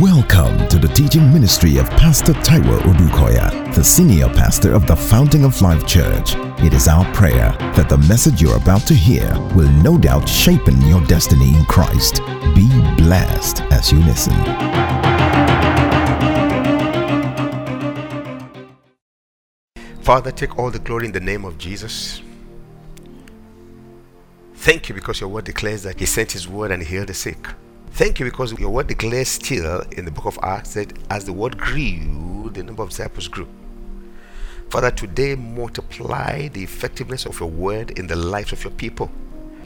Welcome 0.00 0.68
to 0.68 0.78
the 0.78 0.90
teaching 0.94 1.32
ministry 1.32 1.78
of 1.78 1.88
Pastor 1.90 2.32
Taiwo 2.32 2.80
Odukoya, 2.80 3.74
the 3.74 3.82
senior 3.84 4.28
pastor 4.28 4.72
of 4.72 4.86
the 4.86 4.96
Fountain 4.96 5.44
of 5.44 5.60
Life 5.62 5.86
Church. 5.86 6.34
It 6.64 6.72
is 6.74 6.88
our 6.88 7.04
prayer 7.12 7.54
that 7.76 7.88
the 7.88 7.98
message 7.98 8.40
you're 8.40 8.56
about 8.56 8.82
to 8.82 8.94
hear 8.94 9.28
will 9.54 9.70
no 9.82 9.98
doubt 9.98 10.28
shape 10.28 10.62
your 10.86 11.04
destiny 11.06 11.56
in 11.56 11.64
Christ. 11.64 12.20
Be 12.54 12.68
blessed 12.96 13.62
as 13.72 13.90
you 13.90 13.98
listen. 14.00 14.34
Father, 20.02 20.30
take 20.30 20.58
all 20.58 20.70
the 20.70 20.78
glory 20.78 21.06
in 21.06 21.12
the 21.12 21.20
name 21.20 21.44
of 21.44 21.58
Jesus. 21.58 22.20
Thank 24.54 24.88
you 24.88 24.94
because 24.94 25.20
your 25.20 25.30
word 25.30 25.44
declares 25.44 25.82
that 25.84 25.98
He 25.98 26.06
sent 26.06 26.32
His 26.32 26.46
word 26.46 26.70
and 26.70 26.82
healed 26.82 27.08
the 27.08 27.14
sick. 27.14 27.48
Thank 27.94 28.18
you 28.18 28.24
because 28.24 28.58
your 28.58 28.70
word 28.70 28.86
declares 28.86 29.28
still 29.28 29.82
in 29.92 30.06
the 30.06 30.10
book 30.10 30.24
of 30.24 30.38
Acts 30.42 30.72
that 30.74 30.94
as 31.10 31.26
the 31.26 31.32
word 31.34 31.58
grew, 31.58 32.48
the 32.50 32.62
number 32.62 32.82
of 32.82 32.88
disciples 32.88 33.28
grew. 33.28 33.46
Father, 34.70 34.90
today 34.90 35.34
multiply 35.34 36.48
the 36.48 36.62
effectiveness 36.62 37.26
of 37.26 37.38
your 37.38 37.50
word 37.50 37.90
in 37.98 38.06
the 38.06 38.16
lives 38.16 38.50
of 38.50 38.64
your 38.64 38.72
people. 38.72 39.10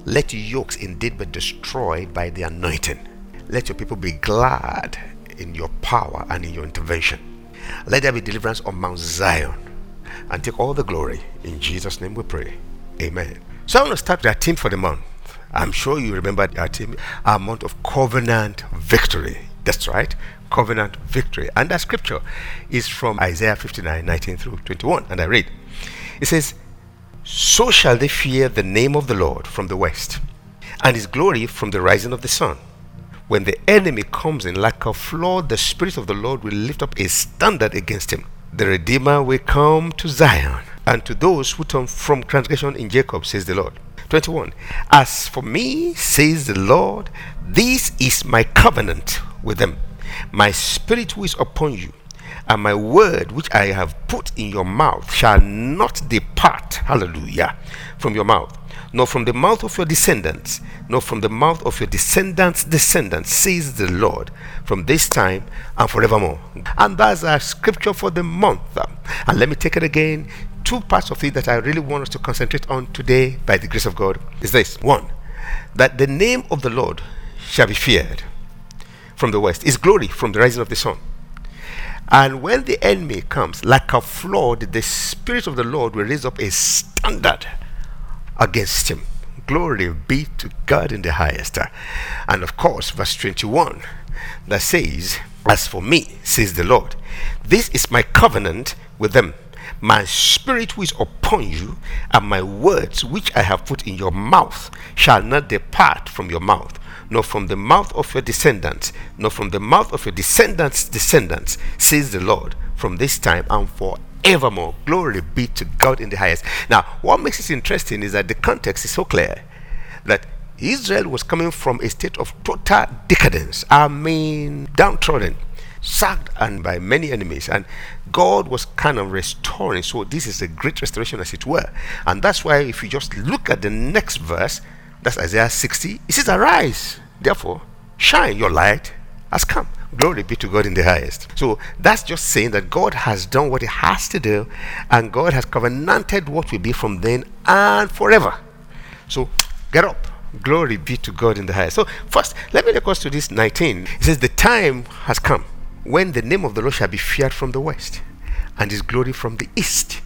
Let 0.06 0.32
yokes 0.32 0.74
indeed 0.74 1.18
be 1.18 1.26
destroyed 1.26 2.12
by 2.12 2.30
the 2.30 2.42
anointing. 2.42 2.98
Let 3.48 3.68
your 3.68 3.76
people 3.76 3.96
be 3.96 4.12
glad 4.12 4.98
in 5.38 5.54
your 5.54 5.68
power 5.80 6.26
and 6.28 6.44
in 6.44 6.52
your 6.52 6.64
intervention. 6.64 7.20
Let 7.86 8.02
there 8.02 8.10
be 8.10 8.20
deliverance 8.20 8.60
on 8.62 8.74
Mount 8.74 8.98
Zion 8.98 9.54
and 10.30 10.42
take 10.42 10.58
all 10.58 10.74
the 10.74 10.82
glory. 10.82 11.20
In 11.44 11.60
Jesus' 11.60 12.00
name 12.00 12.14
we 12.14 12.24
pray. 12.24 12.54
Amen. 13.00 13.38
So 13.66 13.78
I 13.78 13.82
want 13.82 13.92
to 13.92 13.98
start 13.98 14.24
with 14.24 14.48
our 14.48 14.56
for 14.56 14.68
the 14.68 14.76
month. 14.76 15.00
I'm 15.52 15.72
sure 15.72 15.98
you 15.98 16.14
remember 16.14 16.48
our 16.58 16.68
theme, 16.68 16.96
our 17.24 17.38
month 17.38 17.62
of 17.62 17.82
covenant 17.82 18.62
victory. 18.74 19.48
That's 19.64 19.88
right, 19.88 20.14
covenant 20.50 20.96
victory. 20.96 21.48
And 21.56 21.68
that 21.70 21.80
scripture 21.80 22.20
is 22.70 22.88
from 22.88 23.18
Isaiah 23.20 23.56
59 23.56 24.04
19 24.04 24.36
through 24.36 24.58
21. 24.64 25.06
And 25.10 25.20
I 25.20 25.24
read, 25.24 25.46
it 26.20 26.26
says, 26.26 26.54
So 27.24 27.70
shall 27.70 27.96
they 27.96 28.08
fear 28.08 28.48
the 28.48 28.62
name 28.62 28.96
of 28.96 29.06
the 29.06 29.14
Lord 29.14 29.46
from 29.46 29.68
the 29.68 29.76
west, 29.76 30.20
and 30.82 30.94
his 30.94 31.06
glory 31.06 31.46
from 31.46 31.70
the 31.70 31.80
rising 31.80 32.12
of 32.12 32.22
the 32.22 32.28
sun. 32.28 32.58
When 33.28 33.42
the 33.42 33.58
enemy 33.68 34.04
comes 34.04 34.46
in 34.46 34.54
like 34.54 34.86
a 34.86 34.92
flood, 34.92 35.48
the 35.48 35.56
Spirit 35.56 35.96
of 35.96 36.06
the 36.06 36.14
Lord 36.14 36.44
will 36.44 36.54
lift 36.54 36.80
up 36.82 36.96
a 36.96 37.08
standard 37.08 37.74
against 37.74 38.12
him. 38.12 38.24
The 38.52 38.66
Redeemer 38.66 39.20
will 39.22 39.40
come 39.40 39.90
to 39.92 40.08
Zion, 40.08 40.62
and 40.86 41.04
to 41.04 41.14
those 41.14 41.52
who 41.52 41.64
turn 41.64 41.88
from 41.88 42.22
transgression 42.22 42.76
in 42.76 42.88
Jacob, 42.88 43.26
says 43.26 43.44
the 43.46 43.56
Lord. 43.56 43.80
21. 44.08 44.52
As 44.90 45.28
for 45.28 45.42
me, 45.42 45.94
says 45.94 46.46
the 46.46 46.58
Lord, 46.58 47.10
this 47.42 47.92
is 47.98 48.24
my 48.24 48.44
covenant 48.44 49.20
with 49.42 49.58
them. 49.58 49.78
My 50.32 50.50
spirit 50.50 51.12
who 51.12 51.24
is 51.24 51.36
upon 51.38 51.74
you, 51.74 51.92
and 52.48 52.62
my 52.62 52.74
word 52.74 53.32
which 53.32 53.52
I 53.52 53.66
have 53.66 53.96
put 54.08 54.30
in 54.38 54.50
your 54.50 54.64
mouth 54.64 55.12
shall 55.12 55.40
not 55.40 56.08
depart, 56.08 56.74
hallelujah, 56.74 57.56
from 57.98 58.14
your 58.14 58.24
mouth, 58.24 58.56
nor 58.92 59.06
from 59.06 59.24
the 59.24 59.32
mouth 59.32 59.64
of 59.64 59.76
your 59.76 59.86
descendants, 59.86 60.60
nor 60.88 61.00
from 61.00 61.20
the 61.20 61.28
mouth 61.28 61.64
of 61.66 61.80
your 61.80 61.88
descendants' 61.88 62.64
descendants, 62.64 63.30
says 63.32 63.74
the 63.74 63.90
Lord, 63.90 64.30
from 64.64 64.86
this 64.86 65.08
time 65.08 65.44
and 65.76 65.90
forevermore. 65.90 66.40
And 66.78 66.96
that's 66.96 67.24
our 67.24 67.40
scripture 67.40 67.92
for 67.92 68.10
the 68.10 68.22
month. 68.22 68.78
And 69.26 69.38
let 69.38 69.48
me 69.48 69.54
take 69.54 69.76
it 69.76 69.82
again. 69.82 70.28
Two 70.66 70.80
parts 70.80 71.12
of 71.12 71.22
it 71.22 71.32
that 71.34 71.46
I 71.46 71.54
really 71.54 71.78
want 71.78 72.02
us 72.02 72.08
to 72.08 72.18
concentrate 72.18 72.68
on 72.68 72.92
today, 72.92 73.38
by 73.46 73.56
the 73.56 73.68
grace 73.68 73.86
of 73.86 73.94
God, 73.94 74.18
is 74.40 74.50
this 74.50 74.76
one, 74.80 75.12
that 75.76 75.96
the 75.96 76.08
name 76.08 76.42
of 76.50 76.62
the 76.62 76.70
Lord 76.70 77.02
shall 77.38 77.68
be 77.68 77.74
feared 77.74 78.24
from 79.14 79.30
the 79.30 79.38
west, 79.38 79.62
his 79.62 79.76
glory 79.76 80.08
from 80.08 80.32
the 80.32 80.40
rising 80.40 80.60
of 80.60 80.68
the 80.68 80.74
sun. 80.74 80.98
And 82.08 82.42
when 82.42 82.64
the 82.64 82.82
enemy 82.84 83.20
comes 83.20 83.64
like 83.64 83.92
a 83.92 84.00
flood, 84.00 84.72
the 84.72 84.82
Spirit 84.82 85.46
of 85.46 85.54
the 85.54 85.62
Lord 85.62 85.94
will 85.94 86.02
raise 86.02 86.24
up 86.24 86.40
a 86.40 86.50
standard 86.50 87.46
against 88.36 88.88
him. 88.90 89.02
Glory 89.46 89.92
be 89.92 90.26
to 90.38 90.50
God 90.66 90.90
in 90.90 91.02
the 91.02 91.12
highest. 91.12 91.58
And 92.26 92.42
of 92.42 92.56
course, 92.56 92.90
verse 92.90 93.14
21 93.14 93.82
that 94.48 94.62
says, 94.62 95.18
As 95.48 95.68
for 95.68 95.80
me, 95.80 96.16
says 96.24 96.54
the 96.54 96.64
Lord, 96.64 96.96
this 97.44 97.68
is 97.68 97.88
my 97.88 98.02
covenant 98.02 98.74
with 98.98 99.12
them. 99.12 99.34
My 99.80 100.04
spirit 100.04 100.76
which 100.76 100.92
is 100.92 101.00
upon 101.00 101.50
you, 101.50 101.76
and 102.10 102.26
my 102.26 102.42
words 102.42 103.04
which 103.04 103.34
I 103.36 103.42
have 103.42 103.66
put 103.66 103.86
in 103.86 103.96
your 103.96 104.10
mouth 104.10 104.70
shall 104.94 105.22
not 105.22 105.48
depart 105.48 106.08
from 106.08 106.30
your 106.30 106.40
mouth, 106.40 106.78
nor 107.10 107.22
from 107.22 107.46
the 107.48 107.56
mouth 107.56 107.94
of 107.94 108.12
your 108.14 108.22
descendants, 108.22 108.92
nor 109.18 109.30
from 109.30 109.50
the 109.50 109.60
mouth 109.60 109.92
of 109.92 110.06
your 110.06 110.14
descendants' 110.14 110.88
descendants, 110.88 111.58
says 111.78 112.12
the 112.12 112.20
Lord, 112.20 112.54
from 112.74 112.96
this 112.96 113.18
time 113.18 113.44
and 113.50 113.68
forevermore. 113.68 114.74
Glory 114.86 115.20
be 115.20 115.46
to 115.48 115.64
God 115.64 116.00
in 116.00 116.10
the 116.10 116.16
highest. 116.16 116.44
Now, 116.70 116.82
what 117.02 117.20
makes 117.20 117.38
it 117.40 117.50
interesting 117.52 118.02
is 118.02 118.12
that 118.12 118.28
the 118.28 118.34
context 118.34 118.84
is 118.84 118.92
so 118.92 119.04
clear 119.04 119.42
that 120.04 120.26
Israel 120.58 121.08
was 121.10 121.22
coming 121.22 121.50
from 121.50 121.80
a 121.80 121.90
state 121.90 122.16
of 122.18 122.32
total 122.42 122.86
decadence. 123.08 123.64
I 123.70 123.88
mean, 123.88 124.68
downtrodden, 124.74 125.36
sacked, 125.86 126.30
and 126.38 126.62
by 126.62 126.78
many 126.78 127.12
enemies. 127.12 127.48
And 127.48 127.64
God 128.12 128.48
was 128.48 128.64
kind 128.76 128.98
of 128.98 129.12
restoring. 129.12 129.82
So, 129.82 130.04
this 130.04 130.26
is 130.26 130.42
a 130.42 130.48
great 130.48 130.80
restoration, 130.82 131.20
as 131.20 131.32
it 131.32 131.46
were. 131.46 131.70
And 132.06 132.22
that's 132.22 132.44
why, 132.44 132.58
if 132.58 132.82
you 132.82 132.88
just 132.88 133.16
look 133.16 133.48
at 133.48 133.62
the 133.62 133.70
next 133.70 134.18
verse, 134.18 134.60
that's 135.02 135.18
Isaiah 135.18 135.48
60, 135.48 136.00
it 136.08 136.12
says, 136.12 136.28
Arise, 136.28 136.98
therefore, 137.20 137.62
shine, 137.96 138.36
your 138.36 138.50
light 138.50 138.92
has 139.30 139.44
come. 139.44 139.68
Glory 139.96 140.24
be 140.24 140.36
to 140.36 140.48
God 140.48 140.66
in 140.66 140.74
the 140.74 140.82
highest. 140.82 141.28
So 141.36 141.58
that's 141.78 142.02
just 142.02 142.26
saying 142.26 142.50
that 142.50 142.68
God 142.68 142.92
has 142.92 143.24
done 143.24 143.50
what 143.50 143.62
He 143.62 143.68
has 143.68 144.08
to 144.08 144.20
do, 144.20 144.48
and 144.90 145.12
God 145.12 145.32
has 145.32 145.44
covenanted 145.44 146.28
what 146.28 146.52
will 146.52 146.58
be 146.58 146.72
from 146.72 147.00
then 147.00 147.24
and 147.46 147.90
forever. 147.90 148.34
So 149.08 149.28
get 149.72 149.84
up. 149.84 150.08
Glory 150.42 150.76
be 150.76 150.98
to 150.98 151.12
God 151.12 151.38
in 151.38 151.46
the 151.46 151.54
highest. 151.54 151.76
So 151.76 151.86
first, 152.08 152.34
let 152.52 152.66
me 152.66 152.72
take 152.72 152.86
us 152.86 152.98
to 152.98 153.10
this 153.10 153.30
19. 153.30 153.86
It 154.00 154.04
says, 154.04 154.18
The 154.18 154.28
time 154.28 154.84
has 154.84 155.18
come 155.18 155.44
when 155.86 156.12
the 156.12 156.22
name 156.22 156.44
of 156.44 156.54
the 156.54 156.60
Lord 156.60 156.74
shall 156.74 156.88
be 156.88 156.96
feared 156.96 157.32
from 157.32 157.52
the 157.52 157.60
west, 157.60 158.02
and 158.58 158.70
His 158.70 158.82
glory 158.82 159.12
from 159.12 159.36
the 159.36 159.48
east. 159.54 160.00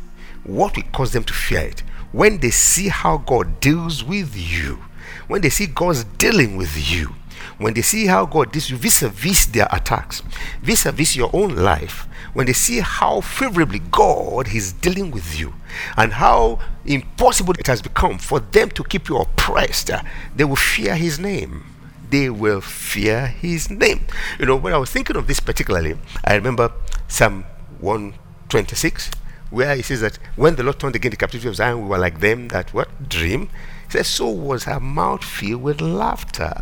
What 0.44 0.76
will 0.76 0.82
cause 0.92 1.12
them 1.12 1.24
to 1.24 1.32
fear 1.32 1.60
it? 1.60 1.80
When 2.12 2.38
they 2.38 2.50
see 2.50 2.88
how 2.88 3.18
God 3.18 3.60
deals 3.60 4.04
with 4.04 4.36
you, 4.36 4.82
when 5.28 5.40
they 5.40 5.50
see 5.50 5.66
God's 5.66 6.04
dealing 6.04 6.56
with 6.56 6.76
you, 6.76 7.14
when 7.58 7.74
they 7.74 7.82
see 7.82 8.06
how 8.06 8.26
God 8.26 8.52
deals 8.52 8.68
vis-a-vis 8.68 9.46
their 9.46 9.68
attacks, 9.70 10.22
vis-a-vis 10.62 11.16
your 11.16 11.30
own 11.32 11.54
life, 11.54 12.06
when 12.32 12.46
they 12.46 12.52
see 12.52 12.80
how 12.80 13.20
favorably 13.20 13.78
God 13.78 14.54
is 14.54 14.72
dealing 14.72 15.10
with 15.10 15.38
you, 15.38 15.54
and 15.96 16.14
how 16.14 16.58
impossible 16.84 17.54
it 17.58 17.66
has 17.66 17.80
become 17.80 18.18
for 18.18 18.40
them 18.40 18.70
to 18.70 18.84
keep 18.84 19.08
you 19.08 19.18
oppressed, 19.18 19.90
they 20.34 20.44
will 20.44 20.56
fear 20.56 20.94
His 20.96 21.18
name. 21.18 21.64
They 22.10 22.28
will 22.28 22.60
fear 22.60 23.26
His 23.28 23.70
name. 23.70 24.06
You 24.38 24.46
know, 24.46 24.56
when 24.56 24.72
I 24.72 24.78
was 24.78 24.90
thinking 24.90 25.16
of 25.16 25.26
this 25.26 25.40
particularly, 25.40 25.96
I 26.24 26.34
remember 26.34 26.72
Psalm 27.08 27.44
126, 27.80 29.10
where 29.50 29.74
he 29.74 29.82
says 29.82 30.00
that 30.00 30.18
when 30.36 30.56
the 30.56 30.62
Lord 30.62 30.78
turned 30.78 30.96
again 30.96 31.10
the 31.10 31.16
captivity 31.16 31.48
of 31.48 31.56
Zion, 31.56 31.82
we 31.82 31.88
were 31.88 31.98
like 31.98 32.20
them 32.20 32.48
that 32.48 32.72
what 32.72 33.08
dream. 33.08 33.48
He 33.86 33.92
says, 33.92 34.06
so 34.06 34.28
was 34.28 34.64
her 34.64 34.80
mouth 34.80 35.24
filled 35.24 35.62
with 35.62 35.80
laughter 35.80 36.54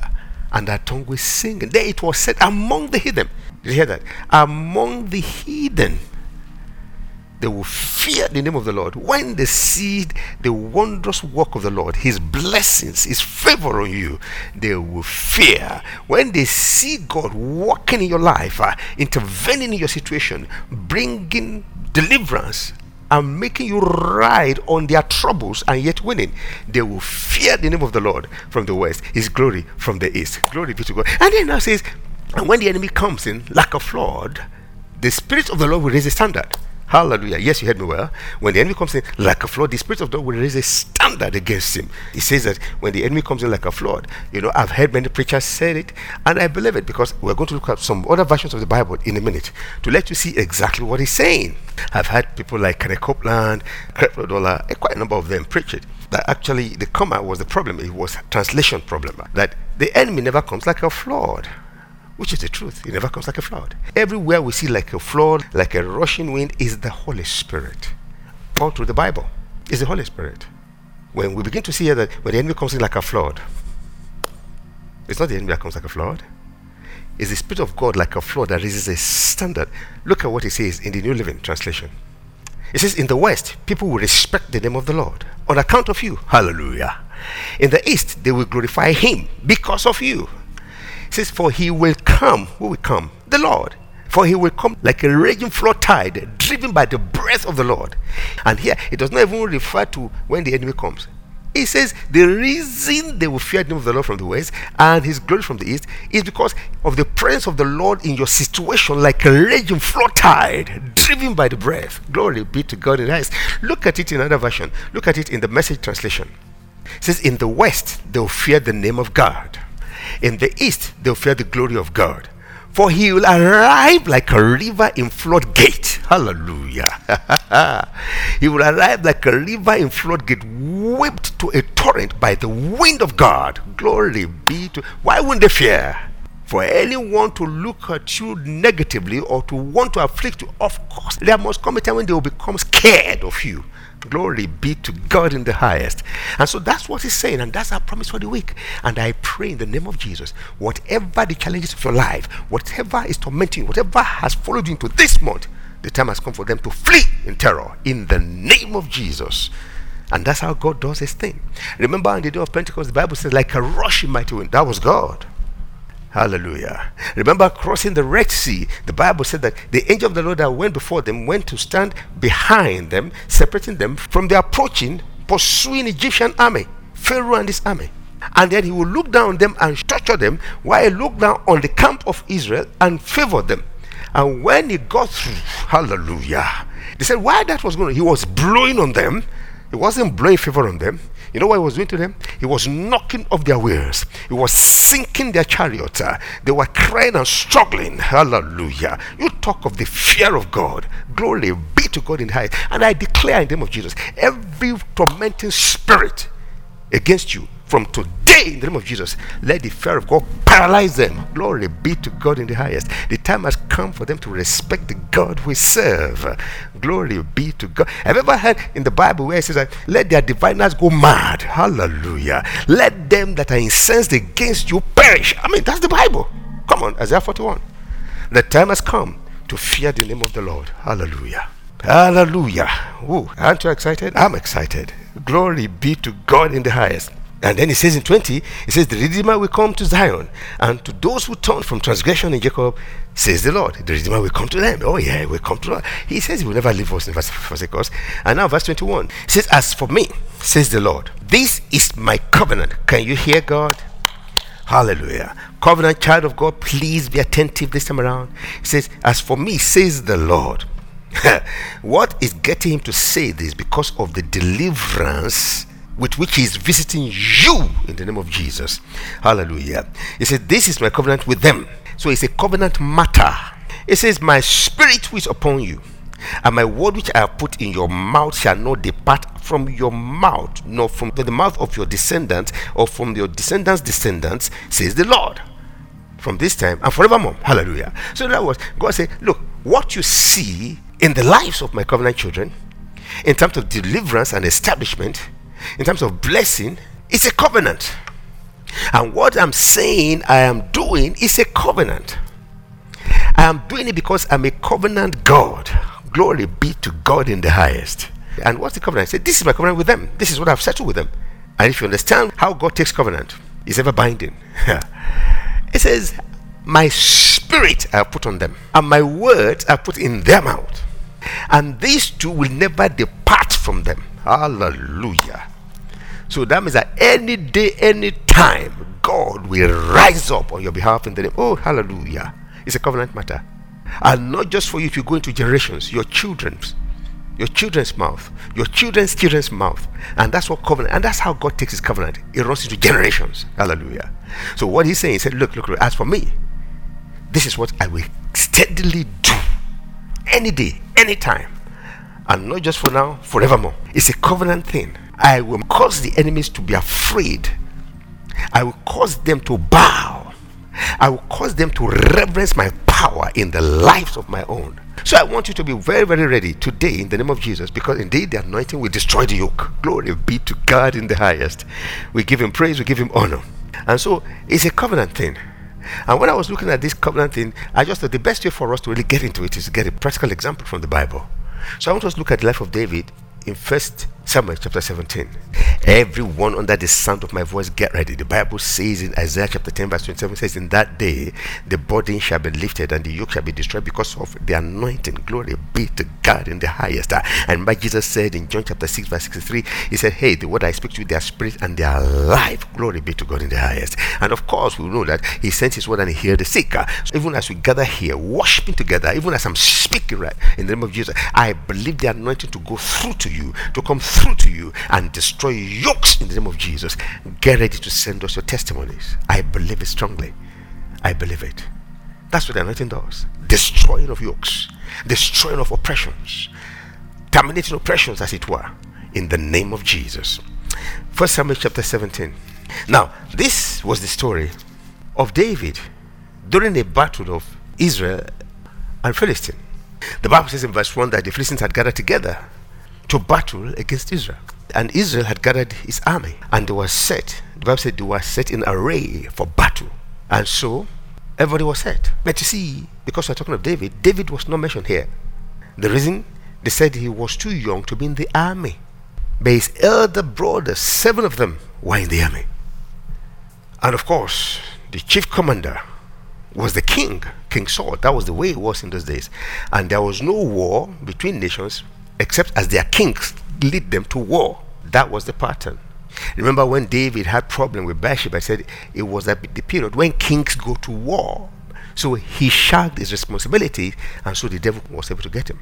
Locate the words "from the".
28.50-28.74, 29.76-30.14, 104.06-104.24, 105.42-105.68, 173.96-174.38, 280.88-281.30, 380.66-380.88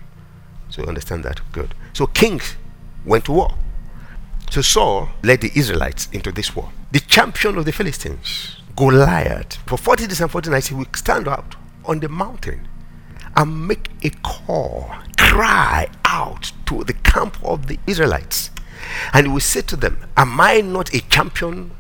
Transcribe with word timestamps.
So 0.69 0.83
you 0.83 0.89
understand 0.89 1.25
that? 1.25 1.41
Good. 1.53 1.75
So 1.93 2.07
kings 2.07 2.57
went 3.05 3.25
to 3.27 3.33
war. 3.33 3.55
So 4.51 4.61
Saul 4.63 5.09
led 5.23 5.41
the 5.41 5.51
Israelites 5.55 6.09
into 6.13 6.31
this 6.33 6.55
war. 6.55 6.71
The 6.93 7.01
champion 7.01 7.59
of 7.59 7.65
the 7.65 7.73
Philistines, 7.73 8.57
Goliath, 8.77 9.57
for 9.67 9.77
40 9.77 10.07
days 10.07 10.21
and 10.21 10.31
40 10.31 10.51
nights, 10.51 10.69
he 10.69 10.75
would 10.75 10.95
stand 10.95 11.27
out 11.27 11.57
on 11.85 12.01
the 12.01 12.09
mountain 12.09 12.69
and 13.35 13.67
make 13.67 13.91
a 14.03 14.11
call, 14.23 14.91
cry 15.37 15.87
out 16.07 16.51
to 16.65 16.83
the 16.85 16.95
camp 16.95 17.37
of 17.45 17.67
the 17.67 17.79
Israelites. 17.87 18.51
And 19.13 19.27
he 19.27 19.33
will 19.35 19.41
say 19.41 19.61
to 19.61 19.77
them, 19.77 19.99
Am 20.17 20.41
I 20.41 20.63
not 20.63 20.95
a 20.95 21.01
champion 21.11 21.73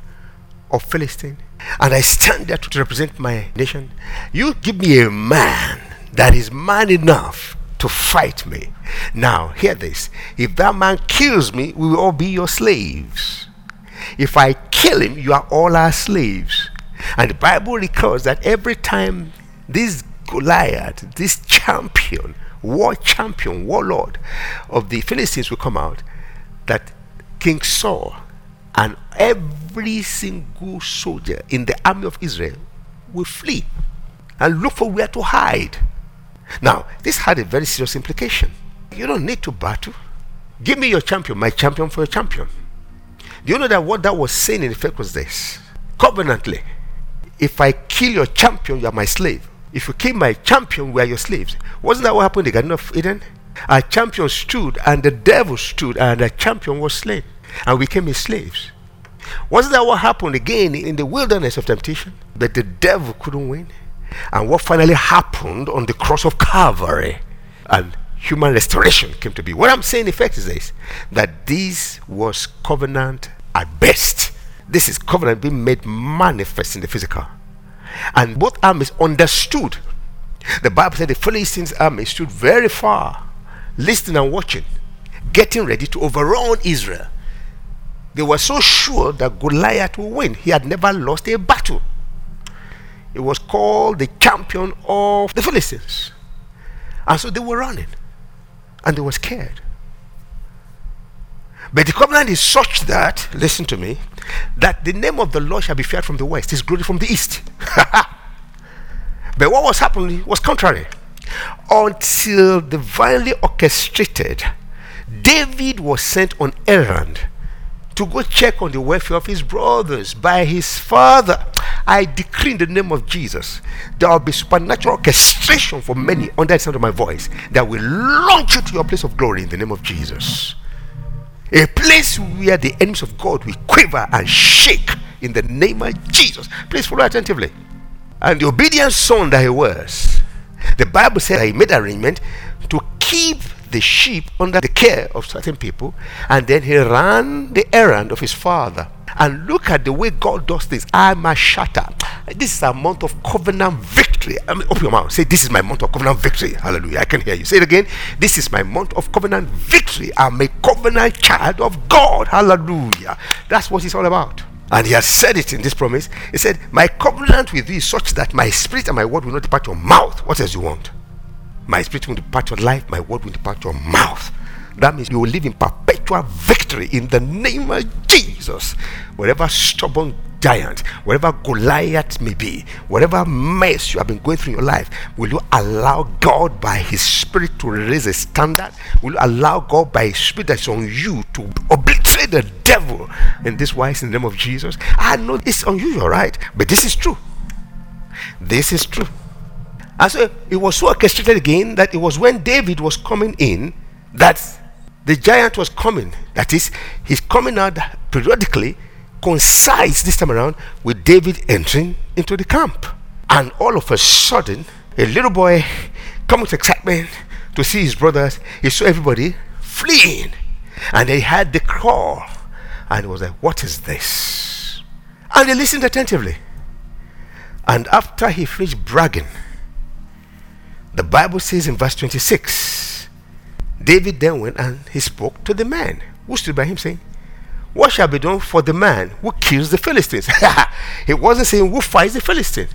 of 0.70 0.82
Philistine? 0.82 1.38
And 1.80 1.94
I 1.94 2.02
stand 2.02 2.48
there 2.48 2.58
to 2.58 2.78
represent 2.78 3.18
my 3.18 3.46
nation. 3.56 3.92
You 4.30 4.52
give 4.52 4.76
me 4.76 5.00
a 5.00 5.10
man 5.10 5.80
that 6.12 6.34
is 6.34 6.52
man 6.52 6.90
enough 6.90 7.56
to 7.78 7.88
fight 7.88 8.44
me. 8.44 8.74
Now, 9.14 9.48
hear 9.48 9.74
this. 9.74 10.10
If 10.36 10.56
that 10.56 10.74
man 10.74 10.98
kills 11.08 11.54
me, 11.54 11.72
we 11.74 11.88
will 11.88 11.98
all 11.98 12.12
be 12.12 12.26
your 12.26 12.48
slaves. 12.48 13.48
If 14.18 14.36
I 14.36 14.52
kill 14.52 15.00
him, 15.00 15.18
you 15.18 15.32
are 15.32 15.46
all 15.50 15.76
our 15.76 15.92
slaves. 15.92 16.68
And 17.16 17.30
the 17.30 17.34
Bible 17.34 17.76
records 17.76 18.24
that 18.24 18.44
every 18.44 18.76
time 18.76 19.32
this 19.66 20.02
Goliath, 20.26 21.14
this 21.16 21.40
champion, 21.46 22.34
war 22.62 22.94
champion, 22.94 23.66
warlord 23.66 24.18
of 24.68 24.88
the 24.88 25.00
Philistines 25.00 25.50
will 25.50 25.56
come 25.56 25.76
out, 25.76 26.02
that 26.66 26.92
King 27.38 27.60
Saul 27.60 28.16
and 28.74 28.96
every 29.16 30.02
single 30.02 30.80
soldier 30.80 31.42
in 31.48 31.64
the 31.64 31.76
army 31.84 32.06
of 32.06 32.18
Israel 32.20 32.56
will 33.12 33.24
flee 33.24 33.64
and 34.38 34.60
look 34.60 34.74
for 34.74 34.90
where 34.90 35.08
to 35.08 35.22
hide. 35.22 35.78
Now, 36.60 36.86
this 37.02 37.18
had 37.18 37.38
a 37.38 37.44
very 37.44 37.66
serious 37.66 37.96
implication. 37.96 38.52
You 38.94 39.06
don't 39.06 39.24
need 39.24 39.42
to 39.42 39.52
battle. 39.52 39.94
Give 40.62 40.78
me 40.78 40.88
your 40.88 41.00
champion, 41.00 41.38
my 41.38 41.50
champion 41.50 41.90
for 41.90 42.00
your 42.00 42.06
champion. 42.06 42.48
Do 43.44 43.52
you 43.52 43.58
know 43.58 43.68
that 43.68 43.84
what 43.84 44.02
that 44.02 44.16
was 44.16 44.32
saying 44.32 44.62
in 44.62 44.72
effect 44.72 44.98
was 44.98 45.12
this? 45.12 45.58
Covenantly, 45.98 46.62
if 47.38 47.60
I 47.60 47.72
kill 47.72 48.12
your 48.12 48.26
champion, 48.26 48.80
you 48.80 48.86
are 48.86 48.92
my 48.92 49.04
slave. 49.04 49.48
If 49.72 49.88
you 49.88 49.94
kill 49.94 50.14
my 50.14 50.32
champion, 50.32 50.92
we 50.92 51.02
are 51.02 51.06
your 51.06 51.18
slaves. 51.18 51.56
Wasn't 51.82 52.04
that 52.04 52.14
what 52.14 52.22
happened 52.22 52.46
in 52.46 52.52
the 52.52 52.54
Garden 52.54 52.72
of 52.72 52.92
Eden? 52.96 53.22
Our 53.68 53.80
champion 53.80 54.28
stood, 54.28 54.78
and 54.86 55.02
the 55.02 55.10
devil 55.10 55.56
stood, 55.56 55.96
and 55.96 56.20
the 56.20 56.30
champion 56.30 56.80
was 56.80 56.94
slain, 56.94 57.22
and 57.66 57.78
we 57.78 57.86
became 57.86 58.06
his 58.06 58.18
slaves. 58.18 58.70
Wasn't 59.50 59.72
that 59.72 59.84
what 59.84 60.00
happened 60.00 60.34
again 60.34 60.74
in 60.74 60.96
the 60.96 61.06
wilderness 61.06 61.56
of 61.56 61.66
temptation? 61.66 62.12
But 62.36 62.54
the 62.54 62.62
devil 62.62 63.14
couldn't 63.14 63.48
win. 63.48 63.68
And 64.32 64.48
what 64.48 64.60
finally 64.60 64.94
happened 64.94 65.68
on 65.68 65.86
the 65.86 65.94
cross 65.94 66.24
of 66.24 66.38
Calvary 66.38 67.18
and 67.66 67.96
human 68.16 68.52
restoration 68.52 69.12
came 69.20 69.32
to 69.32 69.42
be. 69.42 69.52
What 69.52 69.70
I'm 69.70 69.82
saying, 69.82 70.04
in 70.04 70.08
effect, 70.08 70.38
is 70.38 70.46
this 70.46 70.72
that 71.12 71.46
this 71.46 72.00
was 72.08 72.46
covenant 72.64 73.30
at 73.54 73.80
best. 73.80 74.32
This 74.68 74.88
is 74.88 74.98
covenant 74.98 75.40
being 75.40 75.62
made 75.64 75.84
manifest 75.84 76.76
in 76.76 76.82
the 76.82 76.88
physical. 76.88 77.26
And 78.14 78.38
both 78.38 78.58
armies 78.62 78.92
understood. 79.00 79.78
The 80.62 80.70
Bible 80.70 80.96
said 80.96 81.08
the 81.08 81.14
Philistines' 81.14 81.72
army 81.74 82.04
stood 82.04 82.30
very 82.30 82.68
far, 82.68 83.28
listening 83.76 84.16
and 84.16 84.32
watching, 84.32 84.64
getting 85.32 85.64
ready 85.64 85.86
to 85.88 86.00
overrun 86.00 86.58
Israel. 86.64 87.08
They 88.14 88.22
were 88.22 88.38
so 88.38 88.60
sure 88.60 89.12
that 89.12 89.38
Goliath 89.38 89.98
would 89.98 90.12
win. 90.12 90.34
He 90.34 90.50
had 90.50 90.64
never 90.64 90.92
lost 90.92 91.28
a 91.28 91.36
battle. 91.36 91.82
He 93.12 93.18
was 93.18 93.38
called 93.38 93.98
the 93.98 94.08
champion 94.20 94.72
of 94.86 95.34
the 95.34 95.42
Philistines. 95.42 96.12
And 97.06 97.20
so 97.20 97.30
they 97.30 97.40
were 97.40 97.58
running. 97.58 97.88
And 98.84 98.96
they 98.96 99.00
were 99.00 99.12
scared. 99.12 99.60
But 101.72 101.86
the 101.86 101.92
covenant 101.92 102.30
is 102.30 102.40
such 102.40 102.82
that, 102.82 103.28
listen 103.34 103.64
to 103.66 103.76
me, 103.76 103.98
that 104.56 104.84
the 104.84 104.92
name 104.92 105.20
of 105.20 105.32
the 105.32 105.40
Lord 105.40 105.64
shall 105.64 105.74
be 105.74 105.82
feared 105.82 106.04
from 106.04 106.16
the 106.16 106.24
west, 106.24 106.50
his 106.50 106.62
glory 106.62 106.82
from 106.82 106.98
the 106.98 107.06
east. 107.06 107.42
but 109.38 109.50
what 109.50 109.64
was 109.64 109.78
happening 109.78 110.24
was 110.24 110.40
contrary. 110.40 110.86
Until 111.70 112.60
divinely 112.60 113.32
orchestrated, 113.42 114.44
David 115.22 115.80
was 115.80 116.00
sent 116.00 116.40
on 116.40 116.52
errand 116.66 117.26
to 117.96 118.06
go 118.06 118.22
check 118.22 118.60
on 118.60 118.72
the 118.72 118.80
welfare 118.80 119.16
of 119.16 119.26
his 119.26 119.42
brothers 119.42 120.14
by 120.14 120.44
his 120.44 120.78
father. 120.78 121.44
I 121.86 122.04
decree 122.04 122.52
in 122.52 122.58
the 122.58 122.66
name 122.66 122.92
of 122.92 123.06
Jesus, 123.06 123.62
there 123.98 124.10
will 124.10 124.18
be 124.18 124.32
supernatural 124.32 124.96
orchestration 124.96 125.80
for 125.80 125.94
many 125.94 126.30
under 126.36 126.54
the 126.54 126.58
sound 126.58 126.76
of 126.76 126.82
my 126.82 126.90
voice 126.90 127.28
that 127.52 127.66
will 127.66 127.82
launch 127.82 128.54
you 128.54 128.60
to 128.60 128.72
your 128.72 128.84
place 128.84 129.04
of 129.04 129.16
glory 129.16 129.44
in 129.44 129.48
the 129.48 129.56
name 129.56 129.72
of 129.72 129.82
Jesus. 129.82 130.54
A 131.52 131.66
place 131.66 132.18
where 132.18 132.56
the 132.56 132.74
enemies 132.80 133.02
of 133.02 133.16
God 133.18 133.44
will 133.44 133.54
quiver 133.66 134.06
and 134.12 134.28
shake 134.28 134.90
in 135.20 135.32
the 135.32 135.42
name 135.42 135.82
of 135.82 136.12
Jesus. 136.12 136.48
Please 136.68 136.86
follow 136.86 137.04
attentively. 137.04 137.52
And 138.20 138.40
the 138.40 138.46
obedient 138.46 138.92
son 138.92 139.30
that 139.30 139.42
he 139.42 139.48
was, 139.48 140.20
the 140.78 140.86
Bible 140.86 141.20
said 141.20 141.44
he 141.44 141.52
made 141.52 141.70
arrangement 141.70 142.20
to 142.70 142.80
keep 142.98 143.38
the 143.70 143.80
sheep 143.80 144.24
under 144.40 144.60
the 144.60 144.68
care 144.68 145.08
of 145.14 145.26
certain 145.26 145.56
people, 145.56 145.94
and 146.28 146.46
then 146.46 146.62
he 146.62 146.76
ran 146.76 147.52
the 147.52 147.66
errand 147.74 148.12
of 148.12 148.20
his 148.20 148.32
father. 148.32 148.88
And 149.18 149.46
look 149.46 149.70
at 149.70 149.84
the 149.84 149.92
way 149.92 150.10
God 150.10 150.46
does 150.46 150.66
this. 150.66 150.84
I'm 150.92 151.24
a 151.24 151.34
shatter. 151.34 151.86
This 152.34 152.54
is 152.56 152.62
a 152.62 152.74
month 152.74 153.02
of 153.02 153.22
covenant 153.22 153.80
victory. 153.80 154.05
I 154.48 154.54
mean, 154.54 154.66
open 154.70 154.82
your 154.82 154.92
mouth. 154.92 155.12
Say, 155.12 155.24
This 155.24 155.44
is 155.44 155.50
my 155.50 155.62
month 155.62 155.82
of 155.82 155.92
covenant 155.92 156.18
victory. 156.18 156.54
Hallelujah. 156.54 156.98
I 156.98 157.04
can 157.04 157.20
hear 157.20 157.34
you. 157.34 157.44
Say 157.44 157.58
it 157.58 157.62
again. 157.62 157.86
This 158.18 158.38
is 158.38 158.50
my 158.50 158.62
month 158.62 158.92
of 158.94 159.12
covenant 159.12 159.48
victory. 159.48 160.10
I'm 160.16 160.40
a 160.40 160.48
covenant 160.62 161.14
child 161.20 161.60
of 161.60 161.88
God. 161.88 162.28
Hallelujah. 162.28 163.16
That's 163.48 163.70
what 163.70 163.84
it's 163.84 163.94
all 163.94 164.06
about. 164.06 164.42
And 164.72 164.86
he 164.86 164.92
has 164.94 165.06
said 165.06 165.36
it 165.36 165.52
in 165.52 165.62
this 165.62 165.74
promise. 165.74 166.08
He 166.32 166.38
said, 166.38 166.58
My 166.72 166.88
covenant 166.88 167.52
with 167.52 167.70
you 167.70 167.76
is 167.76 167.84
such 167.84 168.14
that 168.14 168.34
my 168.34 168.50
spirit 168.50 168.88
and 168.88 168.96
my 168.96 169.04
word 169.04 169.24
will 169.24 169.32
not 169.32 169.42
depart 169.42 169.66
your 169.66 169.76
mouth. 169.76 170.26
What 170.26 170.40
else 170.40 170.54
you 170.54 170.60
want? 170.60 170.90
My 171.66 171.82
spirit 171.82 172.08
will 172.08 172.16
depart 172.16 172.50
your 172.50 172.58
life, 172.58 172.88
my 172.90 173.00
word 173.00 173.24
will 173.24 173.32
depart 173.32 173.64
your 173.64 173.74
mouth. 173.74 174.32
That 174.78 174.94
means 174.94 175.08
you 175.10 175.20
will 175.20 175.30
live 175.30 175.46
in 175.46 175.52
perpetual 175.54 176.22
victory 176.22 176.88
in 176.92 177.08
the 177.08 177.20
name 177.20 177.70
of 177.70 178.06
Jesus. 178.06 178.72
Whatever 179.16 179.48
stubborn 179.48 180.14
giant, 180.40 180.80
whatever 181.04 181.32
Goliath 181.32 182.20
may 182.20 182.34
be, 182.34 182.64
whatever 182.88 183.24
mess 183.24 183.92
you 183.92 183.98
have 183.98 184.06
been 184.06 184.18
going 184.18 184.36
through 184.36 184.54
in 184.54 184.58
your 184.58 184.66
life, 184.66 184.90
will 185.16 185.30
you 185.30 185.40
allow 185.52 186.04
God 186.20 186.60
by 186.60 186.78
His 186.78 187.00
Spirit 187.00 187.58
to 187.60 187.70
raise 187.70 188.06
a 188.06 188.12
standard? 188.12 188.72
Will 189.02 189.12
you 189.12 189.18
allow 189.20 189.60
God 189.60 189.92
by 189.92 190.08
His 190.08 190.18
Spirit 190.18 190.48
that's 190.48 190.68
on 190.68 190.88
you 190.88 191.22
to 191.34 191.42
obliterate 191.70 192.30
the 192.30 192.46
devil 192.64 193.08
in 193.44 193.56
this 193.56 193.74
wise 193.74 194.02
in 194.02 194.10
the 194.10 194.18
name 194.18 194.26
of 194.26 194.36
Jesus? 194.36 194.76
I 194.96 195.16
know 195.16 195.40
it's 195.46 195.62
unusual, 195.62 196.08
right? 196.08 196.36
But 196.56 196.68
this 196.68 196.84
is 196.84 196.94
true. 196.94 197.16
This 198.40 198.72
is 198.72 198.86
true. 198.86 199.06
And 199.98 200.12
so 200.12 200.30
it 200.50 200.56
was 200.56 200.76
so 200.76 200.88
orchestrated 200.88 201.36
again 201.36 201.74
that 201.76 201.94
it 201.94 201.98
was 201.98 202.18
when 202.18 202.42
David 202.42 202.80
was 202.80 202.96
coming 202.96 203.34
in 203.38 203.72
that 204.14 204.42
the 205.06 205.16
giant 205.16 205.56
was 205.56 205.68
coming. 205.68 206.12
That 206.34 206.52
is, 206.52 206.70
he's 207.04 207.20
coming 207.20 207.58
out 207.58 207.78
periodically, 208.10 208.76
coincides 209.22 210.02
this 210.02 210.16
time 210.16 210.30
around 210.30 210.56
with 210.84 211.04
David 211.04 211.44
entering 211.48 211.96
into 212.16 212.36
the 212.36 212.44
camp. 212.44 212.86
And 213.28 213.52
all 213.58 213.76
of 213.76 213.90
a 213.90 213.98
sudden, 213.98 214.64
a 214.96 215.06
little 215.06 215.30
boy 215.30 215.64
come 216.26 216.40
with 216.40 216.52
excitement 216.52 217.08
to 217.54 217.64
see 217.64 217.82
his 217.82 217.94
brothers. 217.94 218.38
He 218.62 218.70
saw 218.70 218.84
everybody 218.84 219.36
fleeing. 219.60 220.32
And 220.92 221.08
they 221.08 221.20
had 221.20 221.52
the 221.52 221.60
call. 221.60 222.24
And 222.88 223.04
he 223.04 223.10
was 223.10 223.22
like, 223.22 223.42
What 223.42 223.64
is 223.64 223.82
this? 223.82 224.82
And 225.34 225.48
they 225.48 225.54
listened 225.54 225.84
attentively. 225.84 226.36
And 227.66 227.88
after 227.88 228.30
he 228.30 228.44
finished 228.44 228.84
bragging, 228.84 229.26
the 230.94 231.02
Bible 231.02 231.40
says 231.40 231.66
in 231.66 231.76
verse 231.76 231.94
26 231.94 233.08
David 233.82 234.18
then 234.20 234.40
went 234.40 234.56
and 234.58 234.80
he 234.92 235.00
spoke 235.00 235.44
to 235.44 235.52
the 235.52 235.64
man 235.64 236.02
who 236.26 236.36
stood 236.36 236.56
by 236.56 236.64
him, 236.64 236.76
saying, 236.76 237.00
What 237.76 237.92
shall 237.92 238.08
be 238.08 238.18
done 238.18 238.40
for 238.40 238.62
the 238.62 238.72
man 238.72 239.10
who 239.20 239.32
kills 239.32 239.70
the 239.70 239.76
Philistines? 239.76 240.26
he 241.06 241.12
wasn't 241.12 241.46
saying 241.46 241.70
who 241.70 241.82
fights 241.82 242.14
the 242.14 242.22
Philistine. 242.22 242.68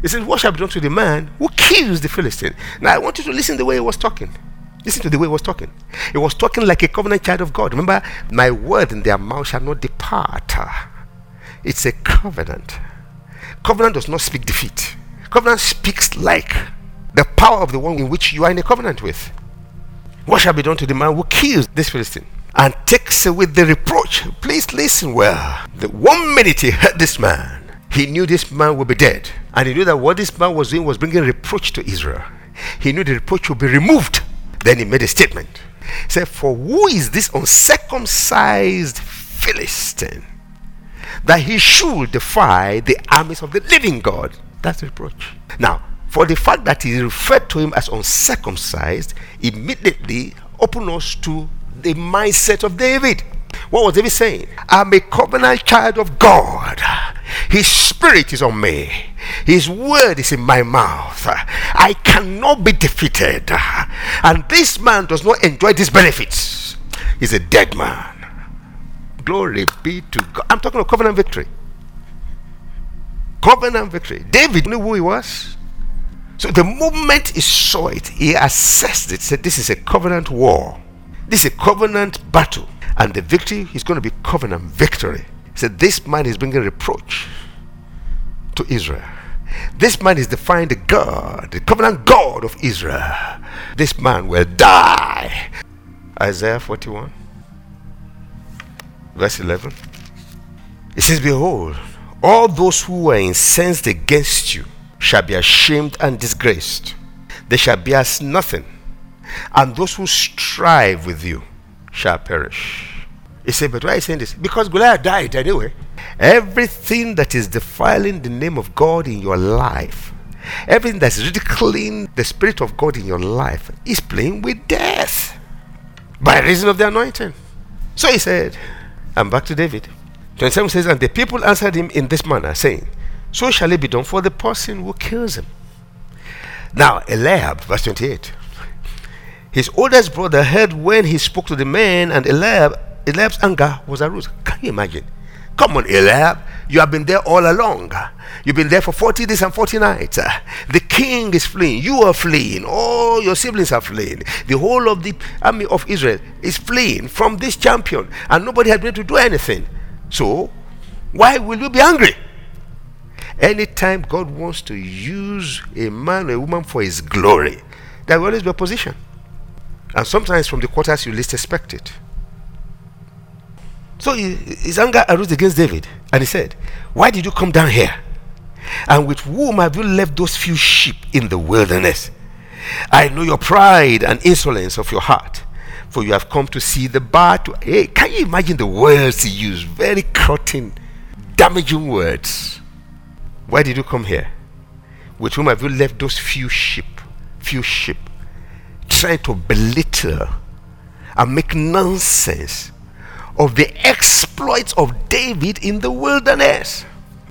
He 0.00 0.06
said, 0.06 0.24
What 0.24 0.38
shall 0.38 0.52
be 0.52 0.58
done 0.58 0.68
to 0.68 0.80
the 0.80 0.88
man 0.88 1.28
who 1.40 1.48
kills 1.56 2.00
the 2.00 2.08
Philistine? 2.08 2.54
Now 2.80 2.94
I 2.94 2.98
want 2.98 3.18
you 3.18 3.24
to 3.24 3.32
listen 3.32 3.56
to 3.56 3.58
the 3.58 3.64
way 3.64 3.74
he 3.74 3.80
was 3.80 3.96
talking. 3.96 4.30
Listen 4.84 5.02
to 5.02 5.10
the 5.10 5.18
way 5.18 5.26
he 5.26 5.32
was 5.32 5.42
talking. 5.42 5.72
He 6.12 6.18
was 6.18 6.34
talking 6.34 6.64
like 6.68 6.84
a 6.84 6.88
covenant 6.88 7.24
child 7.24 7.40
of 7.40 7.52
God. 7.52 7.72
Remember, 7.72 8.00
my 8.30 8.52
word 8.52 8.92
in 8.92 9.02
their 9.02 9.18
mouth 9.18 9.48
shall 9.48 9.60
not 9.60 9.80
depart. 9.80 10.52
It's 11.64 11.84
a 11.84 11.90
covenant. 11.90 12.78
Covenant 13.64 13.94
does 13.94 14.08
not 14.08 14.20
speak 14.20 14.46
defeat. 14.46 14.94
Covenant 15.30 15.58
speaks 15.58 16.16
like 16.16 16.54
the 17.14 17.24
power 17.36 17.60
of 17.60 17.72
the 17.72 17.80
one 17.80 17.98
in 17.98 18.08
which 18.08 18.32
you 18.32 18.44
are 18.44 18.52
in 18.52 18.58
a 18.58 18.62
covenant 18.62 19.02
with. 19.02 19.32
What 20.26 20.42
shall 20.42 20.52
be 20.52 20.62
done 20.62 20.76
to 20.76 20.86
the 20.86 20.94
man 20.94 21.16
who 21.16 21.24
kills 21.24 21.66
this 21.74 21.88
Philistine 21.88 22.26
and 22.54 22.74
takes 22.86 23.26
away 23.26 23.46
the 23.46 23.66
reproach? 23.66 24.24
Please 24.40 24.72
listen 24.72 25.14
well. 25.14 25.64
The 25.76 25.88
one 25.88 26.34
minute 26.34 26.60
he 26.60 26.70
heard 26.70 26.98
this 26.98 27.18
man, 27.18 27.78
he 27.92 28.06
knew 28.06 28.26
this 28.26 28.50
man 28.50 28.76
would 28.76 28.88
be 28.88 28.94
dead. 28.94 29.30
And 29.54 29.66
he 29.68 29.74
knew 29.74 29.84
that 29.84 29.96
what 29.96 30.16
this 30.16 30.36
man 30.38 30.54
was 30.54 30.70
doing 30.70 30.84
was 30.84 30.98
bringing 30.98 31.24
reproach 31.24 31.72
to 31.72 31.86
Israel. 31.86 32.22
He 32.80 32.92
knew 32.92 33.04
the 33.04 33.14
reproach 33.14 33.48
would 33.48 33.58
be 33.58 33.66
removed. 33.66 34.22
Then 34.64 34.78
he 34.78 34.84
made 34.84 35.02
a 35.02 35.08
statement. 35.08 35.48
He 36.04 36.10
said, 36.10 36.28
For 36.28 36.54
who 36.54 36.86
is 36.88 37.10
this 37.10 37.30
uncircumcised 37.32 38.98
Philistine 38.98 40.24
that 41.24 41.40
he 41.40 41.58
should 41.58 42.12
defy 42.12 42.80
the 42.80 42.98
armies 43.10 43.42
of 43.42 43.52
the 43.52 43.60
living 43.60 44.00
God? 44.00 44.36
That's 44.62 44.82
reproach. 44.82 45.32
Now, 45.58 45.82
for 46.08 46.26
the 46.26 46.36
fact 46.36 46.64
that 46.64 46.82
he 46.82 47.00
referred 47.00 47.48
to 47.50 47.58
him 47.58 47.72
as 47.74 47.88
uncircumcised 47.88 49.14
immediately 49.40 50.34
opened 50.58 50.90
us 50.90 51.14
to 51.16 51.48
the 51.82 51.94
mindset 51.94 52.64
of 52.64 52.76
David. 52.76 53.22
What 53.70 53.84
was 53.84 53.94
David 53.94 54.10
saying? 54.10 54.48
I'm 54.68 54.92
a 54.92 55.00
covenant 55.00 55.64
child 55.64 55.98
of 55.98 56.18
God. 56.18 56.80
His 57.48 57.66
spirit 57.66 58.32
is 58.32 58.42
on 58.42 58.60
me. 58.60 58.90
His 59.46 59.68
word 59.68 60.18
is 60.18 60.32
in 60.32 60.40
my 60.40 60.62
mouth. 60.62 61.24
I 61.26 61.94
cannot 62.04 62.64
be 62.64 62.72
defeated. 62.72 63.50
And 64.22 64.44
this 64.48 64.80
man 64.80 65.06
does 65.06 65.24
not 65.24 65.42
enjoy 65.44 65.72
these 65.72 65.90
benefits. 65.90 66.76
He's 67.18 67.32
a 67.32 67.38
dead 67.38 67.76
man. 67.76 68.16
Glory 69.24 69.66
be 69.82 70.00
to 70.00 70.18
God. 70.32 70.46
I'm 70.50 70.60
talking 70.60 70.80
of 70.80 70.88
covenant 70.88 71.16
victory. 71.16 71.46
Covenant 73.42 73.92
victory. 73.92 74.24
David 74.30 74.66
knew 74.66 74.80
who 74.80 74.94
he 74.94 75.00
was. 75.00 75.56
So 76.38 76.50
the 76.50 76.64
moment 76.64 77.28
he 77.28 77.40
saw 77.40 77.88
it, 77.88 78.08
he 78.08 78.34
assessed 78.34 79.12
it, 79.12 79.20
said, 79.20 79.42
This 79.42 79.58
is 79.58 79.70
a 79.70 79.76
covenant 79.76 80.30
war. 80.30 80.80
This 81.30 81.44
is 81.44 81.52
a 81.52 81.56
covenant 81.56 82.30
battle. 82.32 82.68
And 82.98 83.14
the 83.14 83.22
victory 83.22 83.68
is 83.72 83.84
going 83.84 83.96
to 83.96 84.02
be 84.02 84.14
covenant 84.22 84.64
victory. 84.64 85.24
He 85.52 85.58
said, 85.58 85.78
This 85.78 86.06
man 86.06 86.26
is 86.26 86.36
bringing 86.36 86.60
reproach 86.60 87.28
to 88.56 88.66
Israel. 88.68 89.08
This 89.78 90.02
man 90.02 90.18
is 90.18 90.26
defying 90.26 90.68
the 90.68 90.74
God, 90.76 91.48
the 91.52 91.60
covenant 91.60 92.04
God 92.04 92.44
of 92.44 92.56
Israel. 92.62 93.14
This 93.76 93.98
man 93.98 94.28
will 94.28 94.44
die. 94.44 95.50
Isaiah 96.20 96.60
41, 96.60 97.12
verse 99.14 99.40
11. 99.40 99.72
It 100.96 101.02
says, 101.02 101.20
Behold, 101.20 101.76
all 102.22 102.48
those 102.48 102.82
who 102.82 103.04
were 103.04 103.16
incensed 103.16 103.86
against 103.86 104.54
you 104.54 104.64
shall 104.98 105.22
be 105.22 105.34
ashamed 105.34 105.96
and 106.00 106.18
disgraced. 106.18 106.94
They 107.48 107.56
shall 107.56 107.76
be 107.76 107.94
as 107.94 108.20
nothing, 108.20 108.64
and 109.54 109.74
those 109.76 109.94
who 109.94 110.06
strive 110.06 111.06
with 111.06 111.24
you 111.24 111.42
shall 111.92 112.18
perish. 112.18 113.04
He 113.44 113.52
said, 113.52 113.72
But 113.72 113.84
why 113.84 113.92
are 113.92 113.94
you 113.96 114.00
saying 114.00 114.18
this? 114.18 114.34
Because 114.34 114.68
Goliath 114.68 115.02
died 115.02 115.34
anyway. 115.34 115.72
Everything 116.18 117.14
that 117.16 117.34
is 117.34 117.48
defiling 117.48 118.22
the 118.22 118.28
name 118.28 118.58
of 118.58 118.74
God 118.74 119.06
in 119.06 119.20
your 119.20 119.36
life, 119.36 120.12
everything 120.68 120.98
that's 120.98 121.22
ridiculing 121.22 122.10
the 122.16 122.24
Spirit 122.24 122.60
of 122.60 122.76
God 122.76 122.96
in 122.96 123.06
your 123.06 123.18
life, 123.18 123.70
is 123.84 124.00
playing 124.00 124.42
with 124.42 124.68
death 124.68 125.38
by 126.20 126.40
reason 126.40 126.68
of 126.68 126.78
the 126.78 126.88
anointing. 126.88 127.32
So 127.96 128.08
he 128.08 128.18
said, 128.18 128.56
I'm 129.16 129.30
back 129.30 129.44
to 129.46 129.54
David. 129.54 129.88
27 130.36 130.70
says, 130.70 130.86
And 130.86 131.00
the 131.00 131.08
people 131.08 131.44
answered 131.44 131.74
him 131.74 131.90
in 131.90 132.08
this 132.08 132.24
manner, 132.24 132.54
saying, 132.54 132.86
so 133.32 133.50
shall 133.50 133.70
it 133.72 133.80
be 133.80 133.88
done 133.88 134.04
for 134.04 134.20
the 134.20 134.30
person 134.30 134.84
who 134.84 134.92
kills 134.94 135.36
him. 135.36 135.46
Now, 136.74 137.02
Eliab, 137.08 137.60
verse 137.62 137.84
28. 137.84 138.32
His 139.52 139.70
oldest 139.76 140.14
brother 140.14 140.44
heard 140.44 140.72
when 140.72 141.04
he 141.04 141.18
spoke 141.18 141.46
to 141.46 141.56
the 141.56 141.64
man, 141.64 142.12
and 142.12 142.26
Eliab, 142.26 142.78
Eliab's 143.06 143.38
anger 143.42 143.80
was 143.86 144.00
aroused. 144.00 144.28
Can 144.44 144.58
you 144.62 144.68
imagine? 144.68 145.04
Come 145.56 145.76
on, 145.76 145.84
Eliab. 145.90 146.38
You 146.68 146.78
have 146.80 146.90
been 146.90 147.04
there 147.04 147.18
all 147.18 147.50
along. 147.50 147.92
You've 148.44 148.56
been 148.56 148.68
there 148.68 148.80
for 148.80 148.92
40 148.92 149.26
days 149.26 149.42
and 149.42 149.52
40 149.52 149.80
nights. 149.80 150.18
The 150.72 150.80
king 150.80 151.34
is 151.34 151.44
fleeing. 151.44 151.82
You 151.82 152.02
are 152.02 152.14
fleeing. 152.14 152.64
All 152.64 153.20
your 153.22 153.34
siblings 153.34 153.72
are 153.72 153.80
fleeing. 153.80 154.22
The 154.46 154.56
whole 154.56 154.88
of 154.88 155.02
the 155.02 155.14
army 155.42 155.66
of 155.66 155.84
Israel 155.90 156.20
is 156.42 156.56
fleeing 156.56 157.08
from 157.08 157.38
this 157.38 157.56
champion, 157.56 158.08
and 158.28 158.44
nobody 158.44 158.70
has 158.70 158.78
been 158.78 158.88
able 158.88 158.96
to 158.96 159.04
do 159.04 159.16
anything. 159.16 159.66
So, 160.10 160.50
why 161.12 161.38
will 161.38 161.58
you 161.58 161.68
be 161.68 161.80
angry? 161.80 162.14
Anytime 163.40 164.02
God 164.02 164.30
wants 164.30 164.62
to 164.62 164.74
use 164.74 165.60
a 165.74 165.90
man 165.90 166.30
or 166.30 166.34
a 166.34 166.40
woman 166.40 166.62
for 166.62 166.82
his 166.82 167.00
glory, 167.00 167.60
there 168.06 168.20
will 168.20 168.26
always 168.26 168.44
be 168.44 168.48
opposition. 168.50 168.94
And 169.94 170.06
sometimes 170.06 170.46
from 170.46 170.60
the 170.60 170.68
quarters 170.68 171.06
you 171.06 171.12
least 171.12 171.34
expect 171.34 171.74
it. 171.74 171.92
So 173.98 174.14
his 174.14 174.78
anger 174.78 175.04
arose 175.08 175.30
against 175.30 175.56
David, 175.56 175.86
and 176.12 176.22
he 176.22 176.26
said, 176.26 176.54
Why 176.94 177.10
did 177.10 177.26
you 177.26 177.30
come 177.30 177.50
down 177.50 177.70
here? 177.70 177.94
And 178.88 179.06
with 179.06 179.20
whom 179.20 179.56
have 179.56 179.76
you 179.76 179.82
left 179.82 180.16
those 180.16 180.36
few 180.36 180.56
sheep 180.56 180.96
in 181.12 181.28
the 181.28 181.38
wilderness? 181.38 182.10
I 182.90 183.08
know 183.08 183.22
your 183.22 183.38
pride 183.38 184.02
and 184.02 184.24
insolence 184.24 184.78
of 184.78 184.90
your 184.90 185.00
heart, 185.00 185.42
for 185.90 186.02
you 186.02 186.12
have 186.12 186.30
come 186.30 186.46
to 186.48 186.60
see 186.60 186.86
the 186.86 187.00
battle. 187.00 187.54
Hey, 187.62 187.86
can 187.86 188.12
you 188.12 188.24
imagine 188.24 188.56
the 188.56 188.66
words 188.66 189.22
he 189.22 189.30
used? 189.30 189.66
Very 189.66 190.02
cutting, 190.14 190.72
damaging 191.36 191.88
words. 191.88 192.60
Why 193.48 193.62
did 193.62 193.76
you 193.76 193.82
come 193.82 194.04
here? 194.04 194.30
With 195.18 195.34
whom 195.34 195.46
have 195.46 195.62
you 195.62 195.68
left 195.68 195.98
those 195.98 196.18
few 196.18 196.48
sheep? 196.48 196.86
Few 197.40 197.62
sheep. 197.62 197.98
Trying 198.90 199.18
to 199.20 199.34
belittle 199.34 200.28
and 201.16 201.34
make 201.34 201.54
nonsense 201.54 202.72
of 203.38 203.54
the 203.54 203.72
exploits 203.86 204.72
of 204.74 205.08
David 205.08 205.58
in 205.64 205.80
the 205.80 205.90
wilderness. 205.90 206.84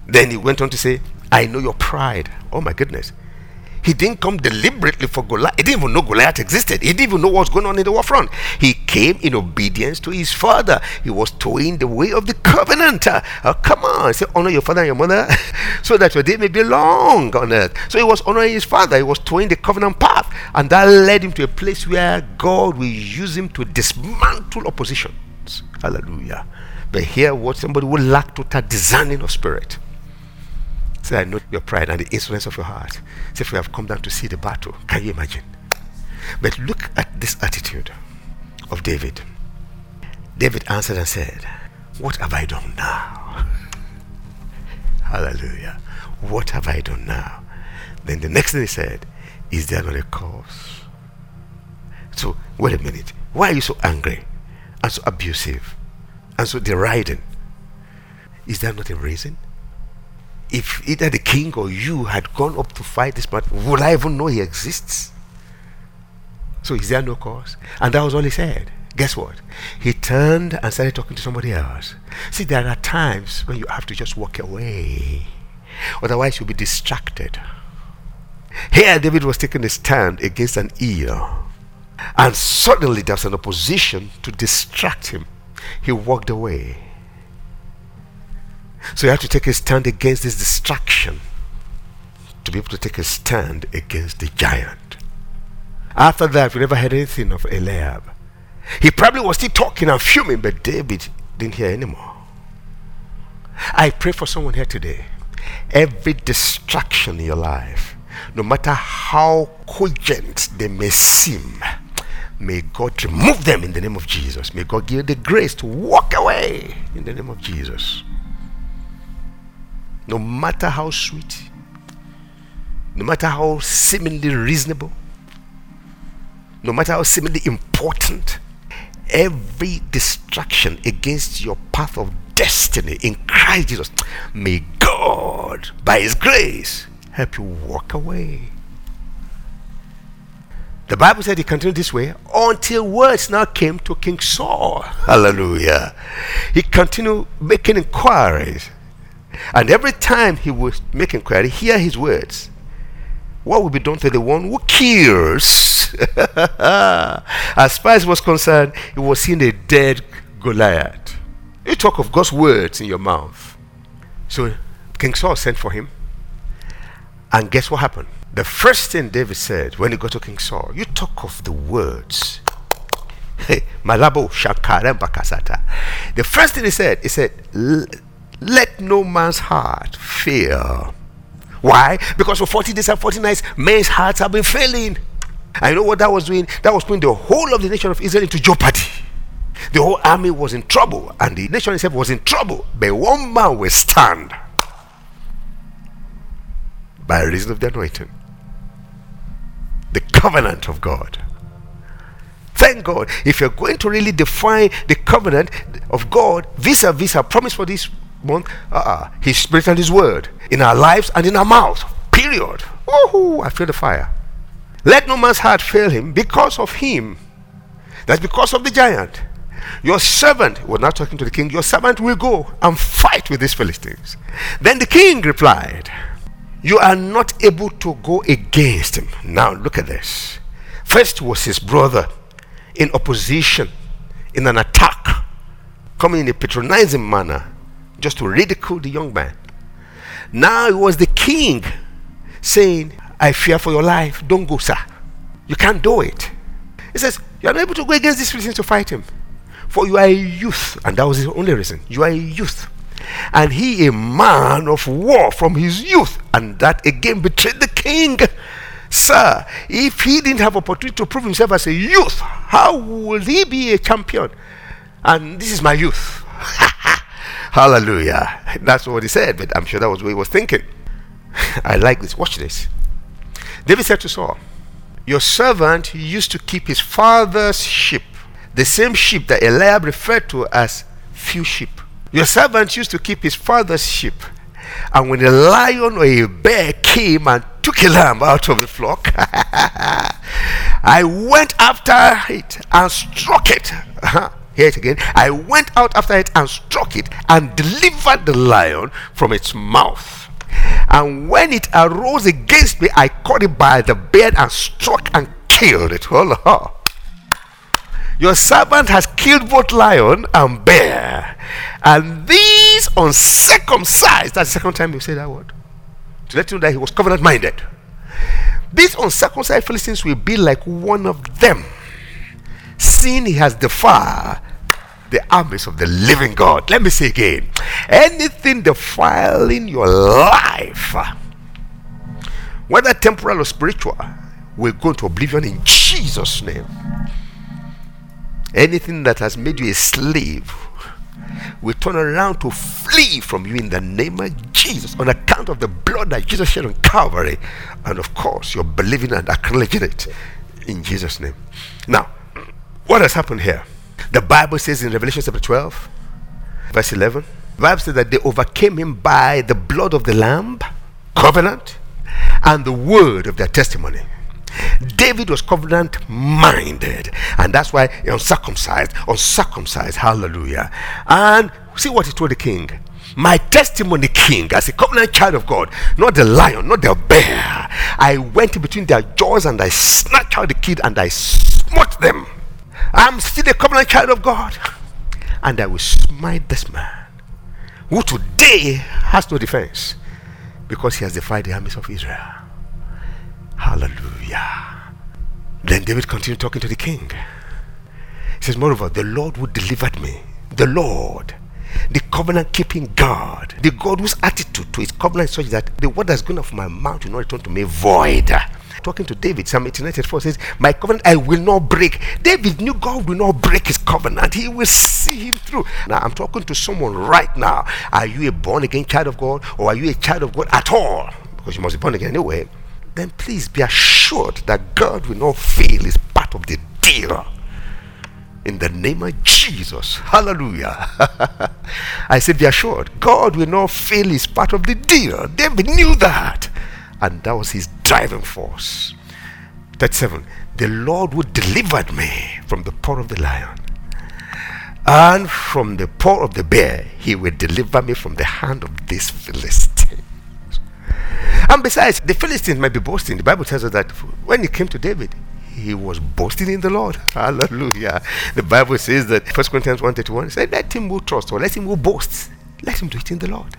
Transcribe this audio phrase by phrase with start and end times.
[0.07, 2.31] Then he went on to say, I know your pride.
[2.51, 3.11] Oh my goodness.
[3.83, 5.55] He didn't come deliberately for Goliath.
[5.57, 6.81] He didn't even know Goliath existed.
[6.81, 8.29] He didn't even know what's going on in the war front.
[8.59, 10.81] He came in obedience to his father.
[11.03, 13.07] He was toeing the way of the covenant.
[13.07, 15.27] Uh, uh, come on, say honor your father and your mother,
[15.83, 17.73] so that your day may be long on earth.
[17.89, 18.97] So he was honoring his father.
[18.97, 22.77] He was toeing the covenant path, and that led him to a place where God
[22.77, 25.63] will use him to dismantle oppositions.
[25.81, 26.45] Hallelujah.
[26.91, 29.77] But here, what somebody would lack total discerning of spirit.
[31.09, 33.01] Say, I know your pride and the insolence of your heart.
[33.33, 35.43] Say, if we have come down to see the battle, can you imagine?
[36.39, 37.91] But look at this attitude
[38.69, 39.21] of David.
[40.37, 41.47] David answered and said,
[41.97, 43.47] What have I done now?
[45.03, 45.81] Hallelujah.
[46.21, 47.43] What have I done now?
[48.05, 49.07] Then the next thing he said,
[49.49, 50.81] Is there not a cause?
[52.15, 53.13] So, wait a minute.
[53.33, 54.25] Why are you so angry
[54.83, 55.75] and so abusive
[56.37, 57.23] and so deriding?
[58.45, 59.37] Is there not a reason?
[60.51, 63.93] If either the king or you had gone up to fight this man, would I
[63.93, 65.11] even know he exists?
[66.63, 67.57] So is there no cause?
[67.79, 68.71] And that was all he said.
[68.95, 69.35] Guess what?
[69.79, 71.95] He turned and started talking to somebody else.
[72.31, 75.27] See, there are times when you have to just walk away.
[76.01, 77.39] Otherwise, you'll be distracted.
[78.73, 81.21] Here, David was taking a stand against an ear.
[82.17, 85.25] And suddenly, there was an opposition to distract him.
[85.81, 86.88] He walked away.
[88.95, 91.21] So you have to take a stand against this distraction
[92.43, 94.97] to be able to take a stand against the giant.
[95.95, 98.03] After that, we never heard anything of Eliab.
[98.81, 102.15] He probably was still talking and fuming, but David didn't hear anymore.
[103.73, 105.05] I pray for someone here today.
[105.71, 107.95] Every distraction in your life,
[108.35, 111.61] no matter how cogent they may seem,
[112.39, 114.53] may God remove them in the name of Jesus.
[114.53, 118.03] May God give you the grace to walk away in the name of Jesus
[120.09, 121.43] no matter how sweet,
[122.95, 124.91] no matter how seemingly reasonable,
[126.63, 128.39] no matter how seemingly important,
[129.11, 133.91] every distraction against your path of destiny in Christ Jesus,
[134.33, 138.49] may God, by His grace, help you walk away.
[140.87, 144.81] The Bible said he continued this way until words now came to King Saul.
[144.81, 145.93] Hallelujah.
[146.51, 148.71] He continued making inquiries
[149.53, 152.49] and every time he would make inquiry, hear his words.
[153.43, 155.95] What will be done to the one who kills?
[156.57, 160.01] as far as was concerned, he was seeing a dead
[160.39, 161.17] Goliath.
[161.65, 163.57] You talk of God's words in your mouth.
[164.27, 164.53] So
[164.97, 165.89] King Saul sent for him.
[167.31, 168.07] And guess what happened?
[168.33, 171.51] The first thing David said when he got to King Saul, you talk of the
[171.51, 172.41] words.
[173.83, 175.61] Malabo Bakasata.
[176.15, 177.31] The first thing he said, he said,
[178.41, 180.63] let no man's heart fear.
[181.61, 181.97] Why?
[182.17, 184.97] Because for 40 days and 40 nights, men's hearts have been failing.
[185.55, 186.47] I know what that was doing.
[186.63, 188.79] That was putting the whole of the nation of Israel into jeopardy.
[189.73, 192.65] The whole army was in trouble, and the nation itself was in trouble.
[192.77, 194.33] But one man will stand
[197.05, 198.09] by reason of the anointing,
[199.91, 201.17] the covenant of God.
[202.55, 203.09] Thank God.
[203.25, 205.49] If you're going to really define the covenant
[205.89, 207.89] of God vis a vis a promise for this
[208.23, 209.11] month, uh-uh.
[209.21, 211.83] His spirit and His word in our lives and in our mouth.
[212.11, 212.63] Period.
[212.87, 214.11] Oh, I feel the fire.
[214.85, 217.17] Let no man's heart fail him because of him.
[218.05, 219.21] That's because of the giant.
[219.83, 223.41] Your servant, we're not talking to the king, your servant will go and fight with
[223.41, 224.17] these Philistines.
[224.61, 225.91] Then the king replied,
[226.63, 229.09] You are not able to go against him.
[229.23, 230.39] Now look at this.
[230.85, 232.07] First was his brother
[232.75, 233.69] in opposition,
[234.33, 235.25] in an attack,
[235.99, 237.53] coming in a patronizing manner
[237.99, 239.35] just to ridicule the young man.
[240.31, 241.63] Now it was the king
[242.41, 244.23] saying, I fear for your life.
[244.27, 244.77] Don't go, sir.
[245.47, 246.31] You can't do it.
[246.93, 249.03] He says, You are not able to go against this Philistine to fight him.
[249.67, 250.77] For you are a youth.
[250.85, 251.81] And that was his only reason.
[251.89, 252.67] You are a youth.
[253.33, 256.17] And he a man of war from his youth.
[256.33, 258.19] And that again betrayed the king.
[258.89, 263.43] Sir, if he didn't have opportunity to prove himself as a youth, how will he
[263.45, 264.31] be a champion?
[265.03, 266.25] And this is my youth.
[267.51, 268.39] Hallelujah.
[268.61, 270.63] That's what he said, but I'm sure that was what he was thinking.
[271.63, 272.17] I like this.
[272.17, 272.67] Watch this.
[273.65, 274.37] David said to Saul,
[275.05, 278.03] Your servant used to keep his father's sheep,
[278.53, 281.69] the same sheep that Eliab referred to as few sheep.
[282.11, 284.13] Your servant used to keep his father's sheep.
[284.93, 288.67] And when a lion or a bear came and took a lamb out of the
[288.67, 289.11] flock,
[290.83, 293.73] I went after it and struck it.
[293.73, 294.29] Uh-huh.
[294.59, 294.97] It again.
[295.15, 300.29] I went out after it and struck it and delivered the lion from its mouth.
[300.89, 305.29] And when it arose against me, I caught it by the beard and struck and
[305.47, 306.11] killed it.
[306.11, 306.75] Oh,
[308.19, 311.37] Your servant has killed both lion and bear.
[311.83, 315.53] And these uncircumcised, that's the second time you say that word,
[316.29, 317.61] to let you know that he was covenant minded.
[318.73, 321.63] These uncircumcised Philistines will be like one of them,
[322.77, 324.41] seeing he has defied
[325.11, 326.69] the armies of the living God.
[326.69, 327.49] Let me say again
[327.87, 330.95] anything defiling your life,
[332.67, 333.97] whether temporal or spiritual,
[334.57, 336.65] will go to oblivion in Jesus' name.
[338.53, 340.51] Anything that has made you a slave
[341.61, 345.59] will turn around to flee from you in the name of Jesus on account of
[345.59, 347.37] the blood that Jesus shed on Calvary.
[347.85, 350.07] And of course, you're believing and acknowledging it
[350.67, 351.35] in Jesus' name.
[351.87, 352.09] Now,
[352.87, 353.63] what has happened here?
[354.11, 355.89] The Bible says in Revelation chapter 12,
[356.71, 357.23] verse 11,
[357.57, 360.59] the Bible says that they overcame him by the blood of the Lamb,
[361.15, 361.77] covenant,
[362.43, 364.01] and the word of their testimony.
[364.95, 370.71] David was covenant minded, and that's why he uncircumcised, uncircumcised, hallelujah.
[371.05, 372.69] And see what he told the king
[373.15, 377.67] my testimony king as a covenant child of god not the lion not the bear
[377.97, 381.99] i went in between their jaws and i snatched out the kid and i smote
[382.01, 382.25] them
[382.93, 384.57] i'm still a covenant child of god
[385.43, 387.05] and i will smite this man
[387.89, 389.95] who today has no defense
[390.67, 392.39] because he has defied the armies of israel
[393.59, 394.93] Hallelujah.
[395.65, 397.11] Then David continued talking to the king.
[398.39, 400.21] He says, Moreover, the Lord who delivered me,
[400.55, 401.35] the Lord,
[401.91, 405.89] the covenant keeping God, the God whose attitude to his covenant is such that the
[405.89, 408.31] word that's going off my mouth will not return to me void.
[408.83, 411.99] Talking to David, Psalm 89 4 says, My covenant I will not break.
[412.21, 415.65] David knew God will not break his covenant, he will see him through.
[415.87, 417.65] Now, I'm talking to someone right now.
[417.91, 420.47] Are you a born again child of God, or are you a child of God
[420.51, 421.09] at all?
[421.37, 422.47] Because you must be born again anyway
[422.99, 427.25] then please be assured that God will not fail is part of the deal.
[428.45, 429.95] In the name of Jesus.
[429.97, 430.89] Hallelujah.
[432.09, 432.99] I said, be assured.
[432.99, 435.27] God will not fail is part of the deal.
[435.27, 436.49] David knew that.
[437.01, 438.93] And that was his driving force.
[439.77, 440.25] 37.
[440.57, 443.57] The Lord would delivered me from the paw of the lion.
[444.85, 448.87] And from the paw of the bear, he will deliver me from the hand of
[448.87, 450.03] this Philistine.
[451.49, 453.17] And besides, the Philistines might be boasting.
[453.17, 453.91] The Bible tells us that
[454.25, 455.15] when he came to David,
[455.53, 456.95] he was boasting in the Lord.
[457.13, 458.01] Hallelujah.
[458.35, 461.65] The Bible says that 1 Corinthians 131 said, Let him who trusts or let him
[461.65, 462.29] who boasts,
[462.63, 463.55] let him do it in the Lord.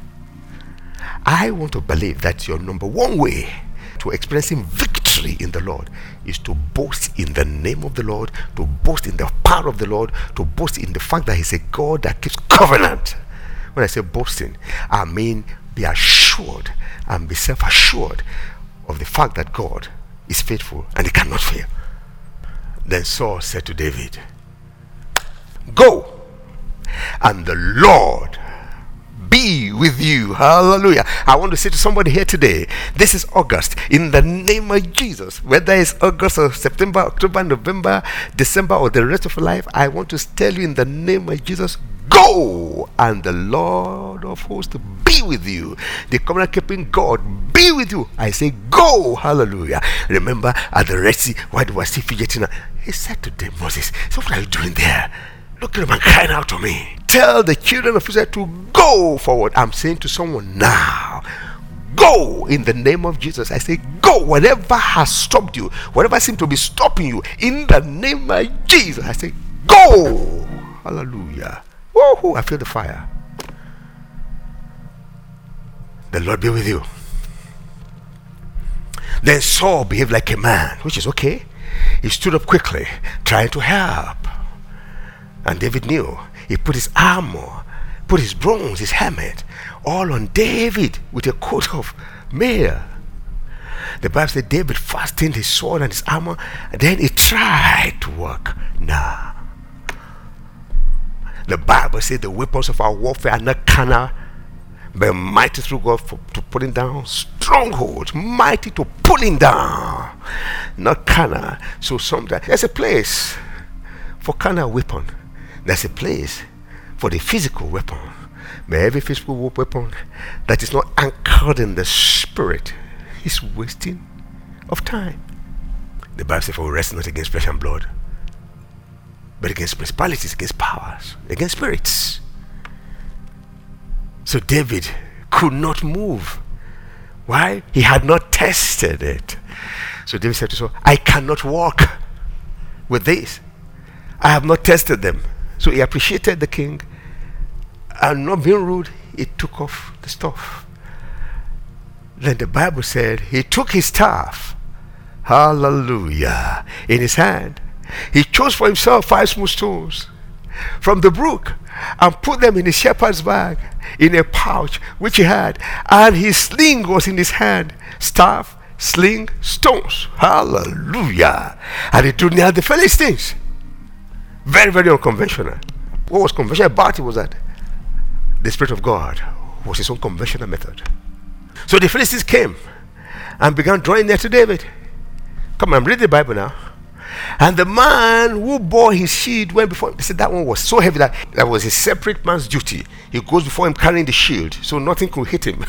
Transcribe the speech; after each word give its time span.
I 1.24 1.50
want 1.50 1.72
to 1.72 1.80
believe 1.80 2.22
that 2.22 2.48
your 2.48 2.58
number 2.58 2.86
one 2.86 3.18
way 3.18 3.48
to 4.00 4.10
experiencing 4.10 4.64
victory 4.64 5.36
in 5.38 5.50
the 5.50 5.60
Lord 5.60 5.90
is 6.24 6.38
to 6.38 6.54
boast 6.54 7.18
in 7.18 7.34
the 7.34 7.44
name 7.44 7.84
of 7.84 7.94
the 7.94 8.02
Lord, 8.02 8.30
to 8.56 8.66
boast 8.66 9.06
in 9.06 9.16
the 9.16 9.30
power 9.44 9.68
of 9.68 9.78
the 9.78 9.86
Lord, 9.86 10.12
to 10.36 10.44
boast 10.44 10.78
in 10.78 10.92
the 10.92 11.00
fact 11.00 11.26
that 11.26 11.36
He's 11.36 11.52
a 11.52 11.58
God 11.58 12.02
that 12.02 12.22
keeps 12.22 12.36
covenant. 12.48 13.16
When 13.74 13.84
I 13.84 13.86
say 13.86 14.00
boasting, 14.00 14.56
I 14.90 15.04
mean 15.04 15.44
be 15.74 15.84
assured 15.84 16.72
and 17.06 17.28
be 17.28 17.34
self 17.34 17.62
assured 17.62 18.22
of 18.88 18.98
the 18.98 19.04
fact 19.04 19.36
that 19.36 19.52
God 19.52 19.88
is 20.28 20.42
faithful 20.42 20.86
and 20.96 21.06
he 21.06 21.12
cannot 21.12 21.40
fail. 21.40 21.66
Then 22.84 23.04
Saul 23.04 23.40
said 23.40 23.66
to 23.66 23.74
David, 23.74 24.18
Go, 25.74 26.20
and 27.22 27.46
the 27.46 27.54
Lord 27.54 28.38
be 29.30 29.72
with 29.72 30.00
you. 30.00 30.34
Hallelujah. 30.34 31.04
I 31.26 31.36
want 31.36 31.52
to 31.52 31.56
say 31.56 31.70
to 31.70 31.78
somebody 31.78 32.10
here 32.10 32.24
today 32.24 32.66
this 32.96 33.14
is 33.14 33.24
August. 33.32 33.76
In 33.90 34.10
the 34.10 34.22
name 34.22 34.70
of 34.70 34.92
Jesus, 34.92 35.42
whether 35.44 35.72
it's 35.72 35.94
August 36.02 36.36
or 36.38 36.52
September, 36.52 37.00
October, 37.00 37.44
November, 37.44 38.02
December, 38.36 38.74
or 38.74 38.90
the 38.90 39.06
rest 39.06 39.26
of 39.26 39.36
your 39.36 39.44
life, 39.44 39.66
I 39.72 39.88
want 39.88 40.10
to 40.10 40.18
tell 40.36 40.52
you 40.52 40.64
in 40.64 40.74
the 40.74 40.84
name 40.84 41.28
of 41.28 41.44
Jesus 41.44 41.78
Go, 42.10 42.88
and 42.98 43.22
the 43.22 43.32
Lord 43.32 44.24
of 44.24 44.42
hosts 44.42 44.76
be 45.04 45.22
with 45.22 45.46
you. 45.46 45.76
The 46.10 46.18
covenant 46.18 46.52
keeping 46.52 46.90
God 46.90 47.52
be 47.52 47.70
with 47.70 47.92
you. 47.92 48.08
I 48.18 48.32
say, 48.32 48.50
Go, 48.68 49.14
hallelujah. 49.14 49.80
Remember 50.08 50.52
at 50.72 50.88
the 50.88 50.98
Red 50.98 51.14
Sea, 51.14 51.34
why 51.52 51.62
do 51.64 51.78
I 51.78 51.84
see 51.84 52.00
fidgeting? 52.00 52.46
He 52.82 52.90
said 52.90 53.22
to 53.22 53.30
them, 53.30 53.52
Moses, 53.60 53.92
So, 54.10 54.20
what 54.22 54.32
are 54.32 54.40
you 54.40 54.46
doing 54.46 54.74
there? 54.74 55.12
Look 55.60 55.78
at 55.78 55.84
him 55.84 55.90
and 55.90 56.00
crying 56.00 56.30
out 56.30 56.48
to 56.48 56.58
me. 56.58 56.96
Tell 57.10 57.42
the 57.42 57.56
children 57.56 57.96
of 57.96 58.08
Israel 58.08 58.26
to 58.26 58.46
go 58.72 59.18
forward. 59.18 59.52
I'm 59.56 59.72
saying 59.72 59.96
to 59.96 60.08
someone 60.08 60.56
now, 60.56 61.22
go 61.96 62.46
in 62.46 62.62
the 62.62 62.72
name 62.72 63.04
of 63.04 63.18
Jesus. 63.18 63.50
I 63.50 63.58
say, 63.58 63.78
go. 64.00 64.18
Whatever 64.18 64.76
has 64.76 65.12
stopped 65.12 65.56
you, 65.56 65.70
whatever 65.92 66.20
seems 66.20 66.38
to 66.38 66.46
be 66.46 66.54
stopping 66.54 67.08
you, 67.08 67.20
in 67.40 67.66
the 67.66 67.80
name 67.80 68.30
of 68.30 68.64
Jesus, 68.64 69.04
I 69.04 69.10
say, 69.10 69.32
go. 69.66 70.46
Hallelujah. 70.84 71.64
Woohoo, 71.92 72.38
I 72.38 72.42
feel 72.42 72.58
the 72.58 72.64
fire. 72.64 73.10
The 76.12 76.20
Lord 76.20 76.40
be 76.40 76.48
with 76.48 76.68
you. 76.68 76.82
Then 79.24 79.40
Saul 79.40 79.84
behaved 79.84 80.12
like 80.12 80.30
a 80.30 80.36
man, 80.36 80.78
which 80.82 80.96
is 80.96 81.08
okay. 81.08 81.42
He 82.02 82.08
stood 82.08 82.36
up 82.36 82.46
quickly, 82.46 82.86
trying 83.24 83.48
to 83.48 83.58
help. 83.58 84.16
And 85.44 85.58
David 85.58 85.86
knew. 85.86 86.20
He 86.50 86.56
put 86.56 86.74
his 86.74 86.88
armor, 86.96 87.64
put 88.08 88.18
his 88.18 88.34
bronze, 88.34 88.80
his 88.80 88.90
helmet, 88.90 89.44
all 89.84 90.12
on 90.12 90.26
David 90.34 90.98
with 91.12 91.28
a 91.28 91.32
coat 91.32 91.72
of 91.72 91.94
mail. 92.32 92.82
The 94.02 94.10
Bible 94.10 94.26
said 94.26 94.48
David 94.48 94.76
fastened 94.76 95.36
his 95.36 95.46
sword 95.46 95.80
and 95.80 95.92
his 95.92 96.02
armor, 96.08 96.36
and 96.72 96.80
then 96.80 96.98
he 96.98 97.08
tried 97.08 97.98
to 98.00 98.10
work. 98.10 98.56
Nah. 98.80 99.30
The 101.46 101.56
Bible 101.56 102.00
said 102.00 102.22
the 102.22 102.30
weapons 102.30 102.68
of 102.68 102.80
our 102.80 102.92
warfare 102.92 103.34
are 103.34 103.38
not 103.38 103.64
carnal, 103.64 104.10
but 104.92 105.12
mighty 105.12 105.62
through 105.62 105.78
God 105.78 106.00
for, 106.00 106.18
to 106.34 106.42
pulling 106.42 106.72
down 106.72 107.06
strongholds, 107.06 108.12
mighty 108.12 108.72
to 108.72 108.84
pulling 109.04 109.38
down, 109.38 110.20
not 110.76 111.06
carnal. 111.06 111.58
So 111.78 111.96
sometimes 111.96 112.48
there's 112.48 112.64
a 112.64 112.68
place 112.68 113.36
for 114.18 114.32
carnal 114.32 114.72
weapon. 114.72 115.06
There's 115.64 115.84
a 115.84 115.88
place 115.88 116.42
for 116.96 117.10
the 117.10 117.18
physical 117.18 117.68
weapon. 117.68 117.98
But 118.68 118.78
every 118.78 119.00
physical 119.00 119.50
weapon 119.56 119.92
that 120.46 120.62
is 120.62 120.72
not 120.72 120.92
anchored 120.96 121.58
in 121.58 121.74
the 121.74 121.84
spirit 121.84 122.74
is 123.24 123.42
wasting 123.42 124.06
of 124.68 124.84
time. 124.84 125.22
The 126.16 126.24
Bible 126.24 126.42
says, 126.42 126.54
For 126.54 126.64
we 126.64 126.70
wrestle 126.70 126.96
not 126.96 127.06
against 127.06 127.30
flesh 127.30 127.46
and 127.46 127.58
blood, 127.58 127.88
but 129.40 129.50
against 129.50 129.76
principalities, 129.76 130.32
against 130.32 130.58
powers, 130.58 131.16
against 131.28 131.56
spirits. 131.56 132.20
So 134.24 134.38
David 134.38 134.88
could 135.30 135.52
not 135.52 135.82
move. 135.82 136.40
Why? 137.26 137.62
He 137.72 137.82
had 137.82 138.04
not 138.04 138.32
tested 138.32 139.02
it. 139.02 139.36
So 140.06 140.18
David 140.18 140.34
said 140.34 140.50
to 140.50 140.56
Saul, 140.56 140.72
I 140.84 140.96
cannot 140.96 141.44
walk 141.44 141.98
with 142.88 143.04
this. 143.04 143.40
I 144.20 144.30
have 144.30 144.44
not 144.44 144.64
tested 144.64 145.02
them. 145.02 145.22
So 145.60 145.70
he 145.70 145.80
appreciated 145.80 146.40
the 146.40 146.46
king 146.46 146.80
and 148.00 148.24
not 148.24 148.42
being 148.42 148.64
rude, 148.64 148.88
he 149.14 149.26
took 149.26 149.60
off 149.60 149.92
the 150.00 150.08
stuff. 150.08 150.66
Then 152.16 152.38
the 152.38 152.46
Bible 152.46 152.82
said 152.82 153.20
he 153.20 153.42
took 153.42 153.72
his 153.72 153.86
staff, 153.86 154.56
hallelujah, 155.24 156.64
in 156.88 157.00
his 157.00 157.16
hand. 157.16 157.60
He 158.10 158.24
chose 158.24 158.54
for 158.54 158.68
himself 158.68 159.04
five 159.04 159.28
smooth 159.28 159.50
stones 159.50 160.06
from 160.80 161.02
the 161.02 161.10
brook 161.10 161.52
and 161.98 162.22
put 162.22 162.40
them 162.40 162.56
in 162.56 162.64
his 162.64 162.76
shepherd's 162.76 163.20
bag 163.20 163.58
in 163.98 164.14
a 164.14 164.24
pouch 164.24 164.78
which 164.98 165.18
he 165.18 165.24
had, 165.24 165.58
and 165.90 166.16
his 166.16 166.38
sling 166.38 166.88
was 166.88 167.06
in 167.06 167.18
his 167.18 167.32
hand 167.32 167.74
staff, 167.98 168.56
sling, 168.78 169.28
stones. 169.42 170.08
Hallelujah. 170.16 171.58
And 171.92 172.06
he 172.06 172.12
drew 172.12 172.30
near 172.30 172.50
the 172.50 172.62
Philistines. 172.62 173.34
Very, 174.44 174.70
very 174.70 174.90
unconventional. 174.90 175.58
What 176.08 176.22
was 176.22 176.32
conventional 176.32 176.66
about 176.66 176.98
it 176.98 177.02
was 177.02 177.16
that 177.16 177.34
the 178.42 178.50
Spirit 178.50 178.70
of 178.70 178.82
God 178.82 179.20
was 179.64 179.78
his 179.78 179.90
own 179.90 179.98
conventional 179.98 180.48
method. 180.48 180.82
So 181.66 181.78
the 181.78 181.88
Philistines 181.88 182.22
came 182.22 182.56
and 183.38 183.54
began 183.54 183.80
drawing 183.80 184.06
near 184.06 184.16
to 184.16 184.28
David. 184.28 184.64
Come 185.58 185.74
on, 185.74 185.84
read 185.84 185.98
the 185.98 186.08
Bible 186.08 186.34
now. 186.34 186.54
And 187.38 187.56
the 187.56 187.64
man 187.64 188.30
who 188.30 188.58
bore 188.58 188.92
his 188.92 189.10
shield 189.10 189.52
went 189.52 189.70
before 189.70 189.90
him. 189.90 189.96
They 189.96 190.02
said 190.02 190.18
that 190.18 190.32
one 190.32 190.46
was 190.46 190.60
so 190.60 190.80
heavy 190.80 190.98
that 190.98 191.14
that 191.34 191.48
was 191.48 191.64
a 191.64 191.70
separate 191.70 192.24
man's 192.24 192.48
duty. 192.48 192.86
He 193.10 193.20
goes 193.20 193.44
before 193.44 193.66
him 193.66 193.74
carrying 193.74 194.06
the 194.06 194.12
shield, 194.12 194.54
so 194.62 194.78
nothing 194.78 195.08
could 195.08 195.28
hit 195.28 195.46
him. 195.46 195.64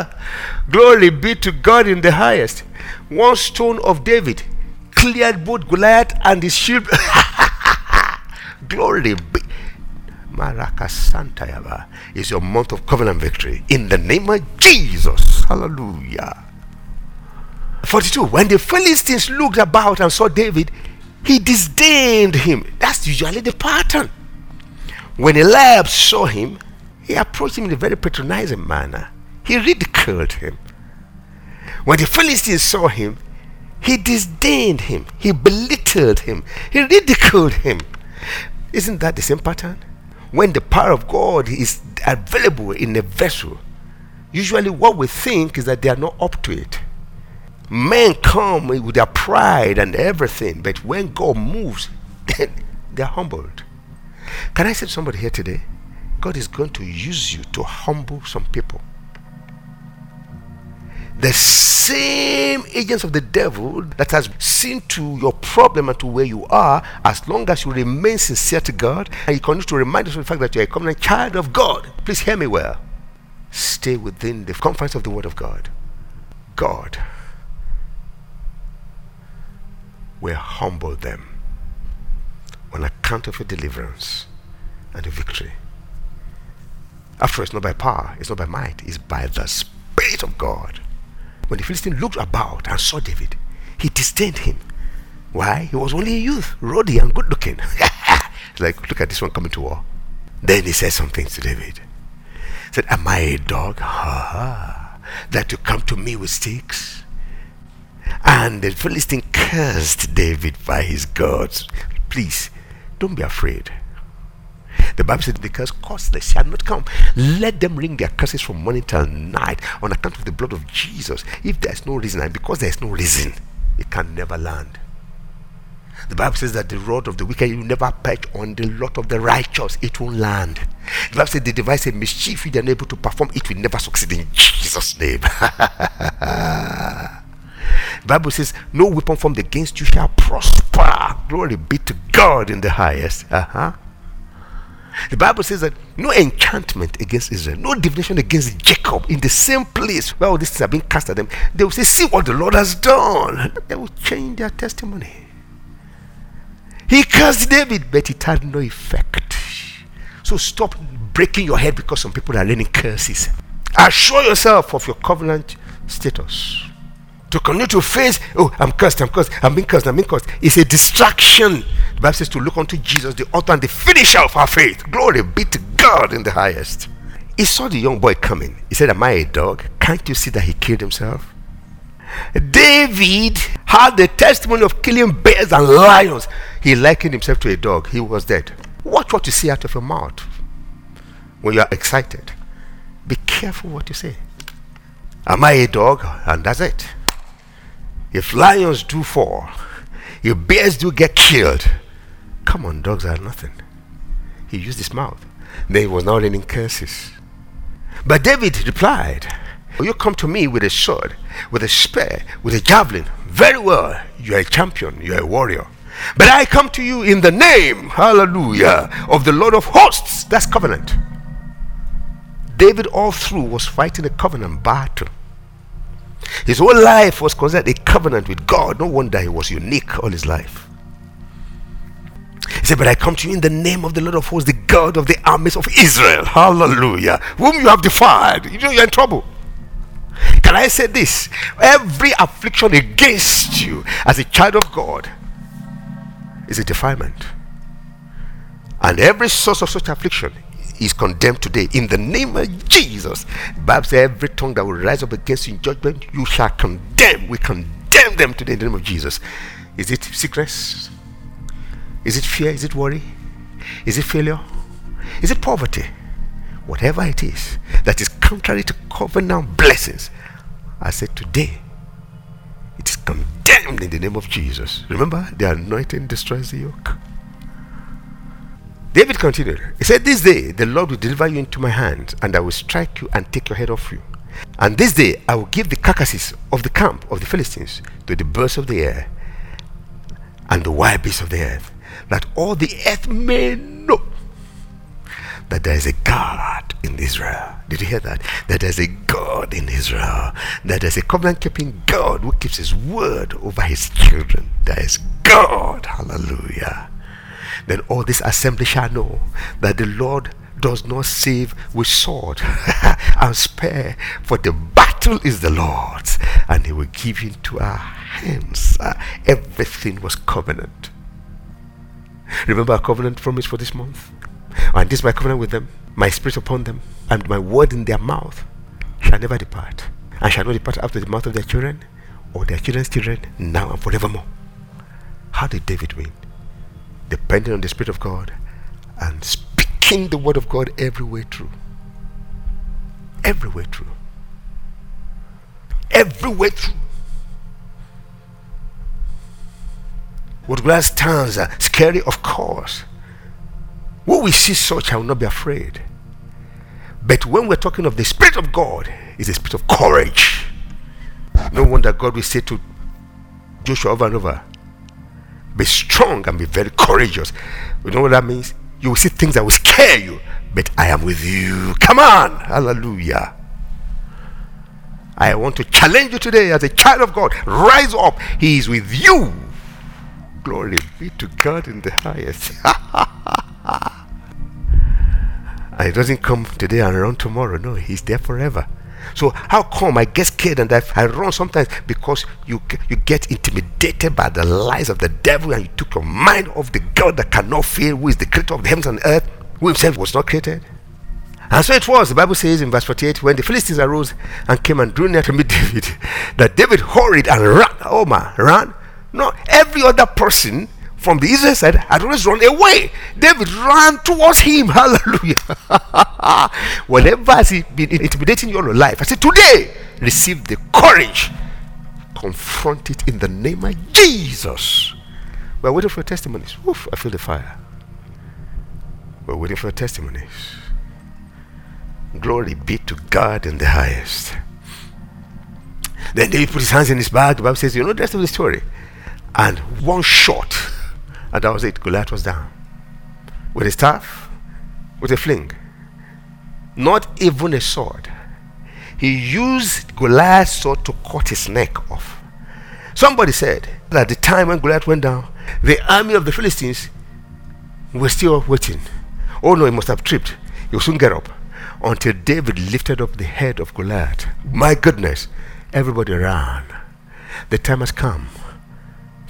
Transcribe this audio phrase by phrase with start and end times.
[0.70, 2.60] Glory be to God in the highest.
[3.08, 4.42] One stone of David
[4.94, 6.86] cleared both Goliath and his shield.
[8.68, 9.40] Glory be.
[10.30, 15.44] Maraka Santayaba is your month of covenant victory in the name of Jesus.
[15.44, 16.44] Hallelujah.
[17.84, 18.24] 42.
[18.26, 20.70] When the Philistines looked about and saw David,
[21.24, 22.64] he disdained him.
[22.78, 24.10] That's usually the pattern.
[25.16, 26.58] When Eliab saw him,
[27.02, 29.10] he approached him in a very patronizing manner.
[29.44, 30.58] He ridiculed him.
[31.84, 33.18] When the Philistines saw him,
[33.80, 35.06] he disdained him.
[35.18, 36.44] He belittled him.
[36.70, 37.80] He ridiculed him.
[38.72, 39.78] Isn't that the same pattern?
[40.30, 43.58] When the power of God is available in a vessel,
[44.32, 46.80] usually what we think is that they are not up to it.
[47.68, 51.88] Men come with their pride and everything, but when God moves,
[52.38, 52.52] then
[52.92, 53.64] they're humbled.
[54.54, 55.62] Can I say somebody here today?
[56.20, 58.80] God is going to use you to humble some people.
[61.20, 66.24] The same agents of the devil that has seen to your problem and to where
[66.24, 70.08] you are, as long as you remain sincere to God and you continue to remind
[70.08, 72.80] us of the fact that you're a covenant child of God, please hear me well.
[73.50, 75.68] Stay within the confines of the Word of God.
[76.56, 76.98] God
[80.22, 81.40] will humble them
[82.72, 84.26] on account of your deliverance
[84.94, 85.52] and your victory.
[87.20, 90.38] After all, it's not by power, it's not by might, it's by the Spirit of
[90.38, 90.80] God.
[91.50, 93.34] When the Philistine looked about and saw David,
[93.76, 94.58] he disdained him.
[95.32, 95.64] Why?
[95.64, 97.58] He was only a youth, ruddy and good looking.
[98.60, 99.82] like, look at this one coming to war.
[100.40, 101.78] Then he said something to David.
[101.78, 103.80] He said, Am I a dog?
[103.80, 105.00] Ha.
[105.32, 107.02] That you come to me with sticks?
[108.24, 111.66] And the Philistine cursed David by his gods.
[112.10, 112.50] Please,
[113.00, 113.72] don't be afraid.
[115.00, 116.84] The Bible says, because curses shall not come.
[117.16, 120.66] Let them ring their curses from morning till night on account of the blood of
[120.66, 121.24] Jesus.
[121.42, 123.32] If there's no reason, and because there's no reason,
[123.78, 124.78] it can never land.
[126.10, 128.98] The Bible says that the rod of the wicked will never perch on the lot
[128.98, 130.60] of the righteous, it won't land.
[131.12, 133.78] The Bible says they devise a mischief if they're unable to perform, it will never
[133.78, 135.22] succeed in Jesus' name.
[135.22, 137.20] The
[138.06, 141.16] Bible says, No weapon formed against you shall prosper.
[141.30, 143.24] Glory be to God in the highest.
[143.32, 143.72] Uh-huh.
[145.08, 149.64] The Bible says that no enchantment against Israel, no divination against Jacob in the same
[149.64, 151.28] place where all these things are being cast at them.
[151.54, 153.52] They will say, See what the Lord has done.
[153.68, 155.12] They will change their testimony.
[156.88, 159.34] He cursed David, but it had no effect.
[160.24, 160.74] So stop
[161.12, 163.28] breaking your head because some people are learning curses.
[163.78, 166.64] Assure yourself of your covenant status
[167.30, 170.26] to continue to face, oh, I'm cursed, I'm cursed, I'm being cursed, I'm being cursed.
[170.42, 171.64] It's a distraction.
[172.00, 174.90] The Bible says to look unto Jesus, the author and the finisher of our faith.
[174.90, 176.88] Glory be to God in the highest.
[177.36, 178.62] He saw the young boy coming.
[178.70, 179.64] He said, Am I a dog?
[179.80, 181.34] Can't you see that he killed himself?
[182.32, 183.36] David
[183.66, 186.26] had the testimony of killing bears and lions.
[186.62, 187.88] He likened himself to a dog.
[187.88, 188.52] He was dead.
[188.82, 190.20] Watch what you say out of your mouth
[191.42, 192.32] when you are excited.
[193.06, 194.16] Be careful what you say.
[195.26, 196.00] Am I a dog?
[196.24, 196.86] And that's it.
[198.10, 199.50] If lions do fall,
[200.22, 201.70] if bears do get killed,
[202.50, 203.52] come on, dogs are nothing.
[204.48, 205.24] He used his mouth.
[205.68, 207.12] Then he was now raining curses.
[208.04, 209.32] But David replied,
[209.80, 211.14] You come to me with a sword,
[211.52, 213.06] with a spear, with a javelin.
[213.28, 215.68] Very well, you are a champion, you are a warrior.
[216.16, 220.24] But I come to you in the name, hallelujah, of the Lord of hosts.
[220.24, 220.96] That's covenant.
[222.56, 225.06] David all through was fighting a covenant battle.
[226.46, 228.80] His whole life was considered a covenant with God.
[228.80, 230.66] No wonder he was unique all his life.
[232.48, 234.50] He said, But I come to you in the name of the Lord of hosts,
[234.50, 236.24] the God of the armies of Israel.
[236.24, 237.18] Hallelujah.
[237.36, 238.46] Whom you have defied.
[238.50, 239.24] You know you're in trouble.
[240.42, 241.28] Can I say this?
[241.60, 245.10] Every affliction against you as a child of God
[246.48, 247.26] is a defilement.
[248.80, 250.32] And every source of such affliction
[250.80, 253.24] is condemned today in the name of Jesus.
[253.54, 256.48] The Bible says every tongue that will rise up against you in judgment, you shall
[256.50, 257.28] condemn.
[257.28, 259.20] We condemn them today in the name of Jesus.
[259.76, 260.90] Is it sickness?
[262.04, 262.50] Is it fear?
[262.50, 263.02] Is it worry?
[263.84, 264.40] Is it failure?
[265.22, 265.84] Is it poverty?
[266.66, 270.10] Whatever it is that is contrary to covenant blessings,
[270.80, 271.60] I said today
[272.78, 274.84] it is condemned in the name of Jesus.
[274.88, 276.96] Remember, the anointing destroys the yoke.
[278.92, 279.60] David continued.
[279.78, 282.50] He said, This day the Lord will deliver you into my hands, and I will
[282.50, 284.02] strike you and take your head off you.
[284.58, 288.16] And this day I will give the carcasses of the camp of the Philistines to
[288.16, 289.08] the birds of the air
[290.48, 291.70] and the wild beasts of the earth,
[292.10, 294.02] that all the earth may know
[295.48, 297.56] that there is a God in Israel.
[297.68, 298.22] Did you hear that?
[298.48, 300.32] That there's a God in Israel.
[300.64, 304.50] That there's a covenant keeping God who keeps his word over his children.
[304.64, 305.86] There is God.
[305.86, 306.90] Hallelujah
[307.66, 309.20] then all this assembly shall know
[309.60, 312.40] that the Lord does not save with sword
[313.20, 318.76] and spare, for the battle is the Lord's, and He will give into our hands.
[318.78, 318.94] Uh,
[319.26, 320.90] everything was covenant.
[322.46, 324.10] Remember our covenant promise for this month?
[324.74, 327.84] And this is my covenant with them, my spirit upon them, and my word in
[327.84, 328.44] their mouth
[329.00, 329.86] shall never depart,
[330.20, 331.84] and shall not depart of the mouth of their children
[332.34, 334.24] or their children's children now and forevermore.
[335.32, 336.12] How did David win?
[337.10, 338.32] depending on the Spirit of God
[338.98, 341.50] and speaking the Word of God everywhere through.
[343.22, 343.88] Everywhere through.
[345.90, 346.79] Everywhere through.
[350.50, 352.80] What glass stands are uh, scary, of course.
[354.04, 355.80] When we see such, I will not be afraid.
[357.00, 360.46] But when we're talking of the Spirit of God, it's a spirit of courage.
[361.52, 362.58] No wonder God will say to
[363.62, 364.42] Joshua over and over,
[365.56, 367.32] be strong and be very courageous.
[367.84, 368.52] You know what that means?
[368.80, 370.18] You will see things that will scare you,
[370.52, 371.74] but I am with you.
[371.78, 372.40] Come on.
[372.40, 373.36] Hallelujah.
[375.16, 377.32] I want to challenge you today as a child of God.
[377.46, 378.18] Rise up.
[378.40, 379.32] He is with you.
[380.42, 382.52] Glory be to God in the highest.
[385.78, 387.58] and it doesn't come today and run tomorrow.
[387.58, 388.66] No, He's there forever.
[389.14, 393.30] So how come I get scared and I, I run sometimes because you you get
[393.30, 397.16] intimidated by the lies of the devil and you took your mind off the God
[397.16, 399.28] that cannot fail, who is the creator of the heavens and earth,
[399.58, 400.62] who himself was not created.
[401.50, 402.10] And so it was.
[402.10, 404.14] The Bible says in verse 48, when the Philistines arose
[404.48, 405.88] and came and drew near to meet David,
[406.36, 407.76] that David hurried and ran.
[407.84, 408.74] Oh man, ran.
[409.12, 412.92] No, every other person from the Israel side had always run away.
[413.18, 414.68] David ran towards him.
[414.78, 415.40] Hallelujah.
[416.86, 421.30] Whenever has been intimidating your life, I say Today, receive the courage.
[422.18, 424.94] Confront it in the name of Jesus.
[425.62, 426.56] We're waiting for your testimonies.
[426.68, 427.58] Oof, I feel the fire.
[429.26, 430.56] We're waiting for your testimonies.
[432.18, 434.36] Glory be to God in the highest.
[436.14, 437.36] Then David put his hands in his bag.
[437.36, 438.62] The Bible says, You know the rest of the story.
[439.34, 440.70] And one shot
[441.32, 441.80] and that was it.
[441.80, 442.50] Goliath was down.
[443.54, 444.28] With a staff,
[445.00, 445.52] with a fling.
[446.76, 448.10] Not even a sword.
[448.98, 452.20] He used Goliath's sword to cut his neck off.
[452.94, 455.28] Somebody said that at the time when Goliath went down,
[455.62, 456.90] the army of the Philistines
[457.94, 458.80] were still waiting.
[459.42, 460.36] Oh no, he must have tripped.
[460.70, 461.28] He'll soon get up.
[461.82, 464.26] Until David lifted up the head of Goliath.
[464.44, 465.28] My goodness,
[465.72, 466.64] everybody ran.
[467.48, 468.28] The time has come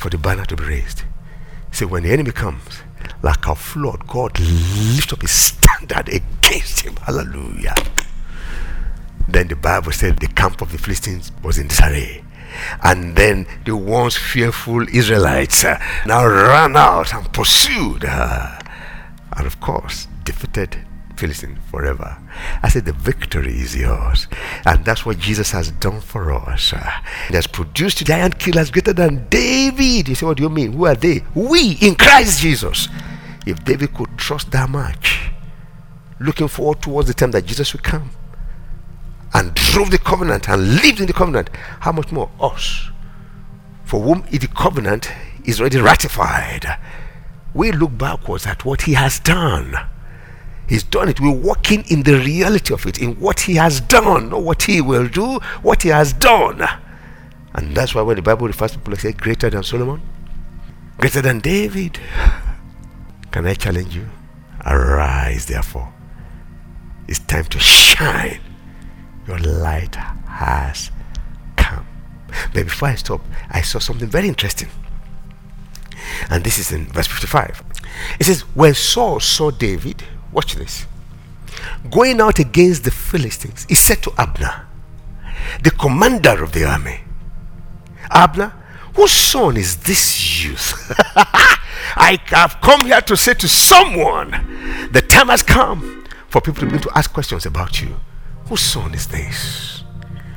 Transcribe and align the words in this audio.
for 0.00 0.08
the 0.08 0.16
banner 0.16 0.46
to 0.46 0.56
be 0.56 0.64
raised. 0.64 1.02
See, 1.72 1.84
when 1.84 2.04
the 2.04 2.10
enemy 2.10 2.32
comes, 2.32 2.80
like 3.22 3.46
a 3.46 3.54
flood, 3.54 4.06
God 4.06 4.40
lifts 4.40 5.12
up 5.12 5.20
his 5.20 5.30
standard 5.30 6.08
against 6.08 6.80
him. 6.80 6.96
Hallelujah. 6.96 7.74
Then 9.28 9.48
the 9.48 9.56
Bible 9.56 9.92
said 9.92 10.18
the 10.18 10.26
camp 10.28 10.62
of 10.62 10.72
the 10.72 10.78
Philistines 10.78 11.30
was 11.42 11.58
in 11.58 11.68
disarray. 11.68 12.24
And 12.82 13.14
then 13.14 13.46
the 13.66 13.76
once 13.76 14.16
fearful 14.16 14.88
Israelites 14.88 15.64
uh, 15.64 15.78
now 16.06 16.26
ran 16.26 16.76
out 16.76 17.12
and 17.12 17.30
pursued 17.34 18.02
her. 18.02 18.58
And 19.36 19.46
of 19.46 19.60
course, 19.60 20.08
defeated 20.24 20.78
Philistine 21.20 21.58
forever. 21.70 22.16
I 22.62 22.70
said, 22.70 22.86
the 22.86 22.94
victory 22.94 23.52
is 23.52 23.76
yours. 23.76 24.26
And 24.64 24.82
that's 24.86 25.04
what 25.04 25.18
Jesus 25.18 25.50
has 25.50 25.70
done 25.72 26.00
for 26.00 26.32
us. 26.32 26.70
He 27.28 27.34
has 27.34 27.46
produced 27.46 28.06
giant 28.06 28.38
killers 28.38 28.70
greater 28.70 28.94
than 28.94 29.28
David. 29.28 30.08
You 30.08 30.14
say, 30.14 30.24
what 30.24 30.38
do 30.38 30.42
you 30.42 30.48
mean? 30.48 30.72
Who 30.72 30.86
are 30.86 30.94
they? 30.94 31.22
We 31.34 31.76
in 31.82 31.94
Christ 31.94 32.40
Jesus. 32.40 32.88
If 33.46 33.62
David 33.64 33.92
could 33.94 34.16
trust 34.16 34.50
that 34.52 34.70
much, 34.70 35.30
looking 36.18 36.48
forward 36.48 36.80
towards 36.80 37.08
the 37.08 37.14
time 37.14 37.32
that 37.32 37.44
Jesus 37.44 37.74
will 37.74 37.80
come 37.80 38.10
and 39.34 39.54
drove 39.54 39.90
the 39.90 39.98
covenant 39.98 40.48
and 40.48 40.82
lived 40.82 41.00
in 41.00 41.06
the 41.06 41.12
covenant, 41.12 41.50
how 41.80 41.92
much 41.92 42.10
more 42.10 42.30
us? 42.40 42.88
For 43.84 44.00
whom 44.00 44.24
the 44.30 44.48
covenant 44.48 45.10
is 45.44 45.60
already 45.60 45.80
ratified. 45.80 46.64
We 47.52 47.72
look 47.72 47.98
backwards 47.98 48.46
at 48.46 48.64
what 48.64 48.82
he 48.82 48.94
has 48.94 49.20
done 49.20 49.76
He's 50.70 50.84
done 50.84 51.08
it. 51.08 51.18
We're 51.18 51.32
walking 51.32 51.82
in 51.88 52.04
the 52.04 52.14
reality 52.14 52.72
of 52.72 52.86
it, 52.86 52.98
in 53.02 53.18
what 53.18 53.40
He 53.40 53.56
has 53.56 53.80
done, 53.80 54.28
not 54.28 54.42
what 54.44 54.62
He 54.62 54.80
will 54.80 55.08
do, 55.08 55.40
what 55.62 55.82
He 55.82 55.88
has 55.88 56.12
done. 56.12 56.62
And 57.54 57.74
that's 57.76 57.92
why 57.92 58.02
when 58.02 58.14
the 58.14 58.22
Bible 58.22 58.46
refers 58.46 58.70
to 58.70 58.78
people, 58.78 58.94
they 58.94 59.00
say 59.00 59.12
greater 59.12 59.50
than 59.50 59.64
Solomon, 59.64 60.00
greater 60.96 61.20
than 61.20 61.40
David. 61.40 61.98
Can 63.32 63.48
I 63.48 63.54
challenge 63.54 63.96
you? 63.96 64.08
Arise, 64.64 65.46
therefore. 65.46 65.92
It's 67.08 67.18
time 67.18 67.46
to 67.46 67.58
shine. 67.58 68.38
Your 69.26 69.38
light 69.40 69.96
has 69.96 70.92
come. 71.56 71.84
But 72.54 72.62
before 72.66 72.90
I 72.90 72.94
stop, 72.94 73.22
I 73.50 73.62
saw 73.62 73.80
something 73.80 74.06
very 74.08 74.28
interesting. 74.28 74.68
And 76.30 76.44
this 76.44 76.60
is 76.60 76.70
in 76.70 76.86
verse 76.86 77.08
55. 77.08 77.64
It 78.20 78.24
says, 78.26 78.42
When 78.54 78.74
Saul 78.74 79.18
saw 79.18 79.50
David, 79.50 80.04
watch 80.32 80.54
this, 80.54 80.86
going 81.90 82.20
out 82.20 82.38
against 82.38 82.84
the 82.84 82.90
Philistines, 82.90 83.66
he 83.68 83.74
said 83.74 84.02
to 84.02 84.12
Abner, 84.18 84.66
the 85.62 85.70
commander 85.70 86.42
of 86.42 86.52
the 86.52 86.64
army, 86.64 87.00
Abner, 88.10 88.52
whose 88.94 89.12
son 89.12 89.56
is 89.56 89.76
this 89.78 90.44
youth? 90.44 90.92
I 91.96 92.18
have 92.26 92.60
come 92.60 92.86
here 92.86 93.00
to 93.00 93.16
say 93.16 93.34
to 93.34 93.48
someone, 93.48 94.30
the 94.92 95.02
time 95.02 95.28
has 95.28 95.42
come 95.42 96.04
for 96.28 96.40
people 96.40 96.60
to 96.60 96.66
begin 96.66 96.82
to 96.82 96.90
ask 96.96 97.12
questions 97.12 97.46
about 97.46 97.80
you. 97.80 97.96
Whose 98.46 98.60
son 98.60 98.94
is 98.94 99.06
this? 99.06 99.84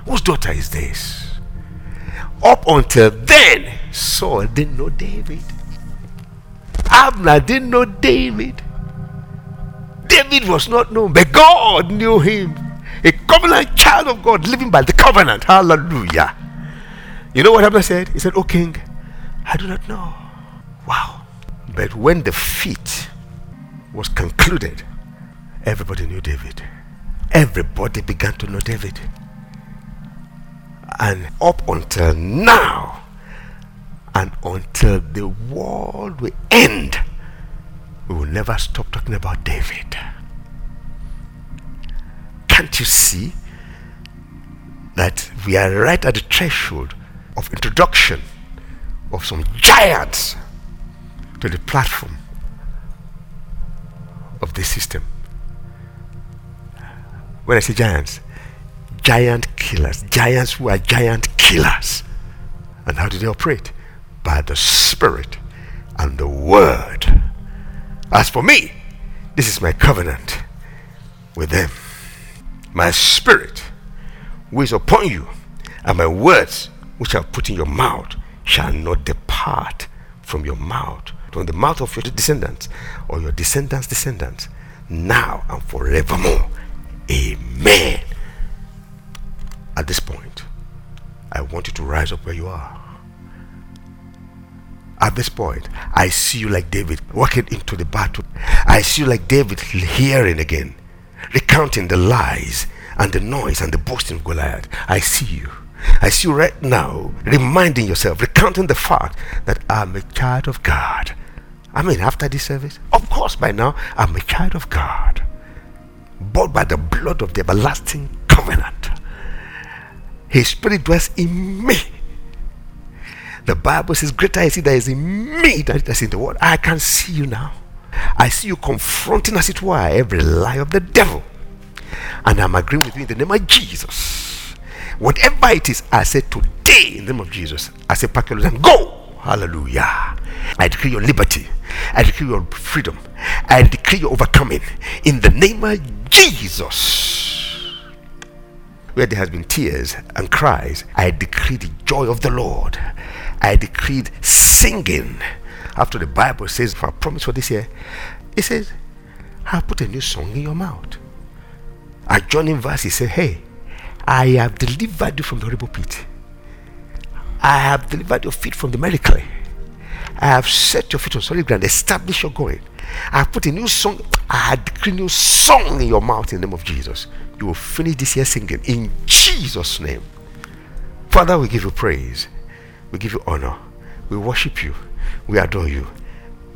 Whose 0.06 0.22
daughter 0.22 0.52
is 0.52 0.70
this? 0.70 1.32
Up 2.44 2.66
until 2.68 3.10
then, 3.12 3.80
Saul 3.92 4.46
didn't 4.48 4.78
know 4.78 4.90
David. 4.90 5.42
Abner 6.90 7.40
didn't 7.40 7.70
know 7.70 7.86
David. 7.86 8.62
David 10.14 10.48
was 10.48 10.70
not 10.70 10.92
known, 10.92 11.12
but 11.12 11.32
God 11.32 11.92
knew 11.92 12.20
him. 12.20 12.54
A 13.04 13.12
covenant 13.12 13.76
child 13.76 14.08
of 14.08 14.22
God 14.22 14.48
living 14.48 14.70
by 14.70 14.84
the 14.84 14.94
covenant. 14.94 15.44
Hallelujah. 15.44 16.36
You 17.34 17.42
know 17.42 17.52
what 17.52 17.64
Abner 17.64 17.82
said? 17.82 18.10
He 18.10 18.20
said, 18.20 18.34
Oh 18.36 18.44
king, 18.44 18.76
I 19.44 19.58
do 19.58 19.68
not 19.68 19.88
know. 19.90 20.14
Wow. 20.88 21.22
But 21.76 21.96
when 21.96 22.22
the 22.22 22.32
feat 22.32 23.10
was 23.92 24.08
concluded, 24.08 24.84
everybody 25.66 26.06
knew 26.06 26.22
David. 26.22 26.62
Everybody 27.32 28.02
began 28.02 28.34
to 28.34 28.46
know 28.46 28.60
David. 28.60 29.00
And 31.00 31.28
up 31.42 31.68
until 31.68 32.14
now, 32.14 33.02
and 34.14 34.32
until 34.44 35.00
the 35.00 35.28
world 35.28 36.22
will 36.22 36.38
end, 36.52 37.00
we 38.08 38.16
will 38.16 38.26
never 38.26 38.58
stop 38.58 38.92
talking 38.92 39.16
about 39.16 39.44
David. 39.44 39.98
Can't 42.48 42.80
you 42.80 42.86
see 42.86 43.34
that 44.96 45.32
we 45.46 45.58
are 45.58 45.72
right 45.72 46.04
at 46.06 46.14
the 46.14 46.20
threshold 46.20 46.96
of 47.36 47.50
introduction 47.52 48.22
of 49.12 49.26
some 49.26 49.44
giants 49.56 50.36
to 51.40 51.50
the 51.50 51.60
platform 51.60 52.18
of 54.42 54.54
this 54.54 54.68
system? 54.68 55.04
When 57.46 57.58
I 57.58 57.60
say 57.60 57.74
giants, 57.74 58.20
giant 59.02 59.54
killers, 59.58 60.04
giants 60.04 60.54
who 60.54 60.70
are 60.70 60.78
giant 60.78 61.36
killers. 61.38 62.04
And 62.86 62.98
how 62.98 63.10
do 63.10 63.18
they 63.18 63.28
operate? 63.28 63.72
By 64.24 64.42
the 64.42 64.56
Spirit 64.56 65.38
and 65.98 66.18
the 66.18 66.28
Word. 66.28 67.24
As 68.14 68.30
for 68.30 68.44
me, 68.44 68.72
this 69.36 69.48
is 69.48 69.60
my 69.60 69.72
covenant 69.72 70.44
with 71.36 71.50
them. 71.50 71.72
My 72.72 72.92
Spirit, 72.92 73.64
which 74.52 74.70
is 74.70 74.74
upon 74.74 75.10
you, 75.10 75.28
and 75.84 75.98
my 75.98 76.06
words, 76.06 76.68
which 77.00 77.16
I 77.16 77.24
put 77.24 77.50
in 77.50 77.56
your 77.56 77.66
mouth, 77.66 78.16
shall 78.44 78.72
not 78.72 79.04
depart 79.04 79.88
from 80.22 80.46
your 80.46 80.56
mouth, 80.56 81.12
from 81.32 81.48
the 81.48 81.54
mouth 81.54 81.82
of 81.82 81.96
your 81.96 82.04
descendants, 82.04 82.70
or 83.08 83.20
your 83.20 83.32
descendants' 83.32 83.88
descendants, 83.88 84.48
now 84.90 85.44
and 85.50 85.64
forevermore. 85.64 86.50
Amen. 87.10 88.00
At 89.76 89.88
this 89.88 90.00
point, 90.00 90.44
I 91.32 91.42
want 91.42 91.66
you 91.66 91.74
to 91.74 91.84
rise 91.84 92.12
up 92.12 92.24
where 92.28 92.36
you 92.36 92.48
are. 92.48 92.83
At 95.04 95.18
this 95.18 95.28
point, 95.28 95.68
I 95.94 96.08
see 96.08 96.40
you 96.40 96.48
like 96.48 96.72
David 96.72 97.02
walking 97.14 97.46
into 97.52 97.76
the 97.76 97.84
battle. 97.84 98.24
I 98.66 98.82
see 98.82 99.02
you 99.02 99.08
like 99.10 99.28
David 99.28 99.60
hearing 99.60 100.40
again, 100.40 100.76
recounting 101.34 101.90
the 101.90 101.98
lies 101.98 102.68
and 102.98 103.12
the 103.12 103.20
noise 103.20 103.60
and 103.60 103.74
the 103.74 103.78
boasting 103.78 104.16
of 104.16 104.24
Goliath. 104.24 104.70
I 104.88 105.02
see 105.02 105.26
you. 105.26 105.50
I 106.02 106.08
see 106.08 106.30
you 106.30 106.34
right 106.34 106.60
now 106.64 107.12
reminding 107.26 107.86
yourself, 107.86 108.22
recounting 108.22 108.68
the 108.68 108.76
fact 108.76 109.20
that 109.44 109.60
I'm 109.70 109.94
a 109.94 110.02
child 110.04 110.48
of 110.48 110.64
God. 110.64 111.14
I 111.74 111.82
mean, 111.82 112.00
after 112.00 112.30
this 112.30 112.44
service, 112.44 112.80
of 112.94 113.10
course, 113.10 113.36
by 113.36 113.52
now, 113.52 113.76
I'm 113.98 114.16
a 114.16 114.22
child 114.22 114.56
of 114.56 114.70
God 114.70 115.22
bought 116.22 116.54
by 116.54 116.64
the 116.64 116.78
blood 116.78 117.22
of 117.22 117.34
the 117.34 117.42
everlasting 117.42 118.10
covenant. 118.30 118.90
His 120.30 120.48
spirit 120.48 120.86
dwells 120.86 121.10
in 121.18 121.68
me. 121.68 121.76
The 123.46 123.56
Bible 123.56 123.96
says, 123.96 124.12
Greater 124.12 124.42
is 124.42 124.56
he 124.56 124.62
that 124.62 124.76
is 124.76 124.88
in 124.88 125.42
me 125.42 125.62
than 125.64 125.80
that 125.80 125.90
is 125.90 126.02
in 126.02 126.10
the 126.10 126.18
world. 126.18 126.38
I 126.42 126.58
can 126.58 126.80
see 126.80 127.14
you 127.14 127.26
now. 127.26 127.54
I 128.18 128.30
see 128.30 128.48
you 128.48 128.56
confronting, 128.56 129.36
as 129.36 129.50
it 129.50 129.62
were, 129.62 129.78
every 129.78 130.22
lie 130.22 130.56
of 130.58 130.72
the 130.72 130.80
devil. 130.80 131.24
And 132.26 132.40
I'm 132.40 132.56
agreeing 132.56 132.86
with 132.86 132.96
you 132.96 133.02
in 133.02 133.08
the 133.08 133.16
name 133.16 133.32
of 133.32 133.46
Jesus. 133.48 134.54
Whatever 135.00 135.50
it 135.50 135.70
is, 135.70 135.84
I 135.92 136.04
say 136.04 136.22
today 136.22 136.98
in 136.98 137.06
the 137.06 137.14
name 137.14 137.22
of 137.22 137.32
Jesus, 137.32 137.70
I 137.90 137.96
say, 137.96 138.08
pack 138.08 138.30
your 138.30 138.46
and 138.46 138.62
go. 138.64 139.14
Hallelujah. 139.20 140.18
I 140.58 140.68
decree 140.68 140.92
your 140.92 141.02
liberty. 141.02 141.48
I 141.94 142.04
decree 142.04 142.28
your 142.28 142.46
freedom. 142.46 142.98
I 143.48 143.64
decree 143.64 144.00
your 144.00 144.12
overcoming 144.12 144.62
in 145.04 145.20
the 145.22 145.30
name 145.30 145.64
of 145.64 146.10
Jesus. 146.10 147.74
Where 148.94 149.06
there 149.06 149.18
has 149.18 149.30
been 149.30 149.44
tears 149.44 149.96
and 150.16 150.30
cries, 150.30 150.84
I 150.96 151.12
decree 151.12 151.58
the 151.58 151.72
joy 151.86 152.06
of 152.06 152.22
the 152.22 152.30
Lord. 152.30 152.78
I 153.44 153.58
decreed 153.58 154.10
singing. 154.22 155.18
After 155.76 156.00
the 156.00 156.08
Bible 156.08 156.48
says, 156.48 156.74
for 156.74 156.88
a 156.88 156.92
promise 156.92 157.24
for 157.24 157.34
this 157.34 157.52
year, 157.52 157.68
it 158.36 158.44
says, 158.44 158.72
I 159.52 159.60
put 159.62 159.82
a 159.82 159.88
new 159.88 160.02
song 160.02 160.32
in 160.32 160.42
your 160.42 160.56
mouth. 160.56 160.98
Adjoining 162.08 162.62
verse, 162.62 162.84
he 162.84 162.90
said, 162.90 163.10
Hey, 163.10 163.42
I 164.08 164.28
have 164.30 164.58
delivered 164.58 165.20
you 165.20 165.24
from 165.24 165.40
the 165.40 165.46
horrible 165.46 165.68
pit. 165.68 166.06
I 167.42 167.60
have 167.60 167.90
delivered 167.90 168.24
your 168.24 168.32
feet 168.32 168.56
from 168.56 168.72
the 168.72 168.78
miracle. 168.78 169.18
I 170.18 170.28
have 170.28 170.48
set 170.48 170.94
your 170.94 171.00
feet 171.00 171.16
on 171.16 171.22
solid 171.22 171.46
ground, 171.46 171.64
established 171.64 172.24
your 172.24 172.32
going. 172.32 172.62
I 173.12 173.20
have 173.20 173.32
put 173.32 173.46
a 173.46 173.52
new 173.52 173.68
song, 173.68 174.00
I 174.30 174.38
had 174.38 174.66
decreed 174.66 174.96
a 174.96 174.98
new 174.98 175.10
song 175.10 175.82
in 175.82 175.88
your 175.88 176.02
mouth 176.02 176.32
in 176.32 176.40
the 176.40 176.48
name 176.48 176.54
of 176.54 176.64
Jesus. 176.64 177.08
You 177.40 177.48
will 177.48 177.54
finish 177.54 177.96
this 177.96 178.16
year 178.16 178.26
singing 178.26 178.62
in 178.66 178.92
Jesus' 179.06 179.80
name. 179.80 180.04
Father, 181.10 181.38
we 181.38 181.48
give 181.48 181.64
you 181.64 181.72
praise, 181.72 182.28
we 182.94 183.00
give 183.00 183.12
you 183.12 183.22
honor, 183.28 183.58
we 184.08 184.16
worship 184.16 184.64
you, 184.64 184.74
we 185.28 185.38
adore 185.38 185.68
you. 185.68 185.86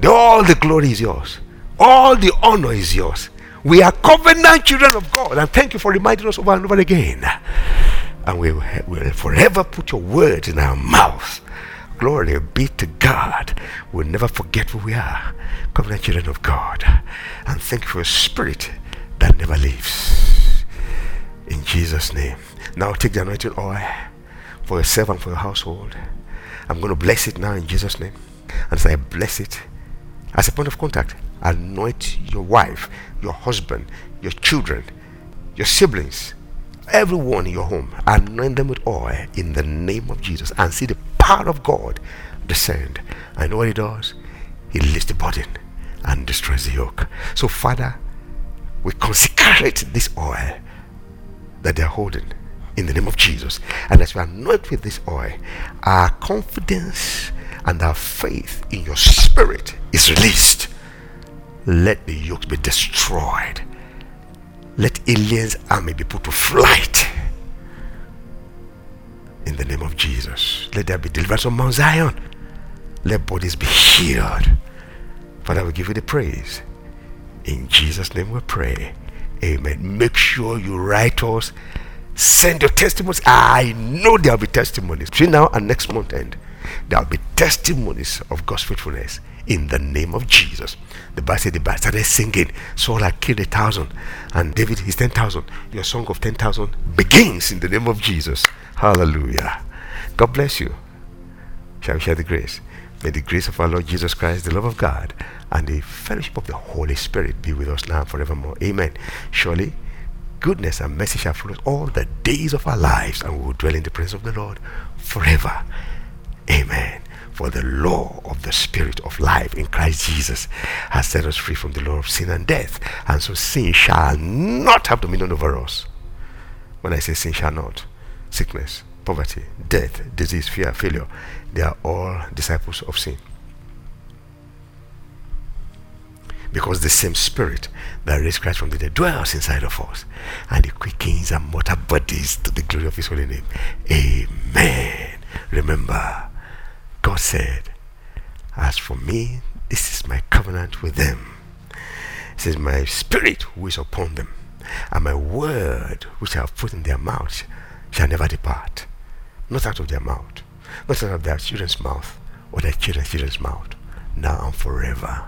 All 0.06 0.42
the 0.46 0.56
glory 0.56 0.92
is 0.92 1.02
yours, 1.02 1.40
all 1.78 2.16
the 2.16 2.32
honor 2.42 2.72
is 2.72 2.96
yours. 2.96 3.30
We 3.66 3.82
are 3.84 3.92
covenant 3.92 4.64
children 4.64 4.96
of 4.96 5.12
God, 5.12 5.38
and 5.38 5.50
thank 5.50 5.74
you 5.74 5.80
for 5.80 5.92
reminding 5.92 6.28
us 6.28 6.40
over 6.40 6.54
and 6.54 6.64
over 6.64 6.80
again 6.80 7.26
and 8.28 8.40
we 8.40 8.52
will 8.52 9.12
forever 9.12 9.64
put 9.64 9.94
your 9.94 10.02
words 10.02 10.50
in 10.50 10.60
our 10.60 10.76
mouth. 10.76 11.40
Glory 11.98 12.38
be 12.40 12.68
to 12.68 12.86
God. 12.86 13.60
We'll 13.94 14.06
never 14.06 14.28
forget 14.28 14.70
who 14.70 14.80
we 14.80 14.94
are. 14.94 15.34
Covenant 15.74 16.04
children 16.04 16.28
of 16.28 16.42
God. 16.42 16.84
And 17.48 17.62
thank 17.62 17.84
you 17.84 17.88
for 17.88 18.02
a 18.02 18.06
spirit 18.06 18.70
that 19.20 19.38
never 19.38 19.56
leaves. 19.56 20.66
In 21.48 21.64
Jesus' 21.64 22.14
name. 22.14 22.38
Now 22.76 22.92
take 22.92 23.14
the 23.14 23.22
anointing 23.22 23.54
oil 23.58 23.80
for 24.64 24.78
yourself 24.78 25.08
and 25.08 25.22
for 25.22 25.30
your 25.30 25.38
household. 25.38 25.96
I'm 26.70 26.80
going 26.80 26.90
to 26.90 26.96
bless 26.96 27.28
it 27.28 27.38
now 27.38 27.54
in 27.54 27.68
Jesus' 27.68 28.00
name. 28.00 28.14
And 28.70 28.74
as 28.74 28.86
I 28.86 28.96
bless 28.96 29.40
it, 29.40 29.62
as 30.34 30.48
a 30.48 30.52
point 30.52 30.68
of 30.68 30.78
contact, 30.78 31.16
anoint 31.42 32.20
your 32.32 32.44
wife, 32.44 32.90
your 33.22 33.34
husband, 33.34 33.86
your 34.22 34.32
children, 34.32 34.84
your 35.56 35.66
siblings, 35.66 36.34
everyone 36.92 37.48
in 37.48 37.54
your 37.54 37.66
home, 37.66 37.94
anoint 38.06 38.56
them 38.58 38.68
with 38.68 38.86
oil 38.86 39.26
in 39.36 39.54
the 39.54 39.64
name 39.64 40.10
of 40.10 40.22
Jesus 40.22 40.52
and 40.58 40.74
see 40.74 40.86
the 40.86 40.98
power 41.18 41.48
of 41.50 41.64
God 41.64 42.00
descend. 42.46 43.02
Know 43.38 43.58
what 43.58 43.68
he 43.68 43.74
does. 43.74 44.14
He 44.72 44.80
lifts 44.80 45.06
the 45.06 45.14
burden 45.14 45.48
and 46.04 46.26
destroys 46.26 46.66
the 46.66 46.74
yoke. 46.74 47.08
So, 47.36 47.48
Father, 47.48 47.96
we 48.84 48.92
consecrate 48.94 49.86
this 49.94 50.10
oil 50.18 50.58
that 51.62 51.76
they're 51.76 51.86
holding 51.88 52.34
in 52.78 52.86
the 52.86 52.94
name 52.94 53.08
of 53.08 53.18
Jesus. 53.18 53.60
And 53.90 54.02
as 54.02 54.16
we 54.16 54.22
anoint 54.22 54.72
with 54.72 54.82
this 54.82 55.00
oil, 55.08 55.34
our 55.84 56.10
confidence 56.10 57.32
and 57.66 57.82
our 57.82 57.96
faith 57.96 58.66
in 58.72 58.84
your 58.84 58.96
spirit 58.96 59.76
is 59.92 60.10
released. 60.10 60.70
Let 61.66 62.06
the 62.06 62.16
yokes 62.16 62.46
be 62.46 62.56
destroyed 62.56 63.62
let 64.78 65.00
aliens 65.10 65.58
army 65.72 65.94
be 65.94 66.04
put 66.04 66.24
to 66.26 66.32
flight 66.32 67.08
in 69.48 69.56
the 69.56 69.66
name 69.66 69.82
of 69.82 69.98
Jesus. 69.98 70.70
Let 70.76 70.88
there 70.88 71.00
be 71.00 71.10
deliverance 71.10 71.46
on 71.48 71.54
Mount 71.54 71.74
Zion. 71.74 72.20
Let 73.04 73.26
bodies 73.26 73.56
be 73.56 73.66
healed. 73.66 74.52
Father, 75.44 75.66
we 75.66 75.72
give 75.72 75.88
you 75.88 75.94
the 75.96 76.02
praise. 76.02 76.62
In 77.46 77.68
Jesus' 77.70 78.14
name 78.14 78.32
we 78.32 78.40
pray. 78.42 78.94
Amen. 79.44 79.98
Make 79.98 80.16
sure 80.16 80.60
you 80.60 80.78
write 80.78 81.24
us. 81.24 81.52
Send 82.18 82.64
your 82.64 82.72
testimonies. 82.72 83.22
I 83.28 83.74
know 83.78 84.18
there'll 84.18 84.40
be 84.40 84.48
testimonies. 84.48 85.12
Between 85.12 85.32
now 85.32 85.50
and 85.54 85.68
next 85.68 85.94
month 85.94 86.14
end, 86.14 86.36
there'll 86.90 87.06
be 87.06 87.20
testimonies 87.36 88.24
of 88.32 88.44
God's 88.48 88.64
faithfulness 88.64 89.20
in 89.46 89.68
the 89.68 89.78
name 89.78 90.16
of 90.16 90.26
Jesus. 90.26 90.76
The 91.14 91.22
Bible 91.22 91.40
said 91.40 91.54
the 91.54 91.60
Bible 91.60 91.78
started 91.78 92.04
singing, 92.06 92.52
Saul 92.76 92.98
had 92.98 93.22
killed 93.22 93.40
a 93.42 93.46
thousand, 93.46 93.94
and 94.34 94.56
David 94.56 94.80
his 94.80 94.96
ten 94.96 95.12
thousand. 95.12 95.46
Your 95.72 95.84
song 95.84 96.08
of 96.08 96.20
ten 96.20 96.34
thousand 96.34 96.76
begins 96.96 97.52
in 97.52 97.60
the 97.60 97.70
name 97.70 97.88
of 97.88 98.02
Jesus. 98.02 98.48
Hallelujah. 98.78 99.64
God 100.18 100.34
bless 100.34 100.60
you. 100.60 100.74
Shall 101.82 101.96
we 101.96 102.02
share 102.02 102.16
the 102.16 102.24
grace? 102.24 102.62
May 103.04 103.12
the 103.12 103.22
grace 103.22 103.48
of 103.48 103.60
our 103.60 103.68
Lord 103.68 103.86
Jesus 103.86 104.16
Christ, 104.16 104.46
the 104.46 104.56
love 104.56 104.66
of 104.66 104.78
God, 104.78 105.14
and 105.52 105.68
the 105.68 105.82
fellowship 105.82 106.36
of 106.36 106.48
the 106.48 106.56
Holy 106.56 106.96
Spirit 106.96 107.44
be 107.44 107.54
with 107.54 107.70
us 107.70 107.88
now 107.88 108.00
and 108.00 108.10
forevermore. 108.10 108.56
Amen. 108.64 108.94
Surely, 109.30 109.74
goodness 110.40 110.80
and 110.80 110.98
mercy 110.98 111.20
shall 111.20 111.34
follow 111.34 111.56
us 111.56 111.62
all 111.66 111.88
the 111.88 112.08
days 112.24 112.54
of 112.54 112.66
our 112.68 112.78
lives, 112.78 113.22
and 113.22 113.40
we 113.40 113.46
will 113.46 113.54
dwell 113.54 113.76
in 113.76 113.84
the 113.84 113.92
presence 113.92 114.14
of 114.14 114.24
the 114.24 114.40
Lord 114.40 114.60
forever. 114.98 115.64
Amen. 116.50 117.02
For 117.32 117.50
the 117.50 117.64
law 117.64 118.22
of 118.26 118.42
the 118.42 118.52
Spirit 118.52 119.00
of 119.02 119.20
life 119.20 119.54
in 119.54 119.68
Christ 119.68 120.08
Jesus 120.08 120.48
has 120.90 121.08
set 121.08 121.26
us 121.26 121.38
free 121.38 121.56
from 121.56 121.74
the 121.74 121.82
law 121.82 121.98
of 121.98 122.10
sin 122.10 122.30
and 122.30 122.48
death. 122.48 122.80
And 123.08 123.22
so 123.22 123.34
sin 123.36 123.74
shall 123.74 124.18
not 124.18 124.88
have 124.88 125.02
dominion 125.02 125.32
over 125.32 125.56
us. 125.58 125.86
When 126.82 126.94
I 126.94 127.00
say 127.00 127.14
sin 127.14 127.34
shall 127.34 127.52
not, 127.52 127.86
sickness, 128.30 128.84
poverty, 129.06 129.44
death, 129.70 130.16
disease, 130.16 130.48
fear, 130.48 130.74
failure, 130.74 131.08
they 131.54 131.62
are 131.62 131.78
all 131.84 132.22
disciples 132.34 132.82
of 132.84 132.98
sin. 132.98 133.18
Because 136.52 136.82
the 136.82 136.90
same 136.90 137.16
spirit 137.16 137.68
that 138.06 138.18
raised 138.18 138.42
Christ 138.42 138.60
from 138.60 138.70
the 138.70 138.78
dead 138.78 138.94
dwells 138.94 139.34
inside 139.34 139.64
of 139.64 139.80
us 139.82 140.06
and 140.50 140.66
it 140.66 140.80
quickens 140.80 141.32
and 141.32 141.46
mortal 141.46 141.76
bodies 141.76 142.38
to 142.38 142.52
the 142.52 142.62
glory 142.62 142.88
of 142.88 142.96
his 142.96 143.08
holy 143.08 143.26
name. 143.26 143.46
Amen. 143.92 145.20
Remember, 145.52 146.30
God 147.02 147.20
said, 147.20 147.70
As 148.56 148.78
for 148.78 148.96
me, 148.96 149.42
this 149.70 149.94
is 149.94 150.08
my 150.08 150.22
covenant 150.30 150.82
with 150.82 150.96
them. 150.96 151.34
It 151.72 152.42
says, 152.42 152.58
My 152.58 152.86
spirit 152.86 153.44
who 153.44 153.68
is 153.68 153.78
upon 153.78 154.16
them, 154.16 154.30
and 154.92 155.04
my 155.04 155.14
word 155.14 156.04
which 156.20 156.36
I 156.36 156.42
have 156.42 156.56
put 156.56 156.74
in 156.74 156.84
their 156.84 156.98
mouth 156.98 157.44
shall 157.92 158.08
never 158.08 158.28
depart. 158.28 158.86
Not 159.50 159.66
out 159.66 159.80
of 159.80 159.88
their 159.88 160.00
mouth, 160.00 160.42
not 160.88 161.04
out 161.04 161.12
of 161.12 161.24
their 161.24 161.38
children's 161.38 161.82
mouth, 161.82 162.20
or 162.52 162.62
their 162.62 162.72
children's 162.72 163.10
children's 163.10 163.40
mouth, 163.40 163.70
now 164.16 164.46
and 164.46 164.56
forever. 164.56 165.28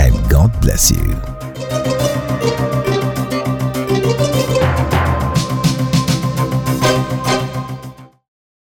and 0.00 0.30
God 0.30 0.50
bless 0.60 0.90
you. 0.90 2.69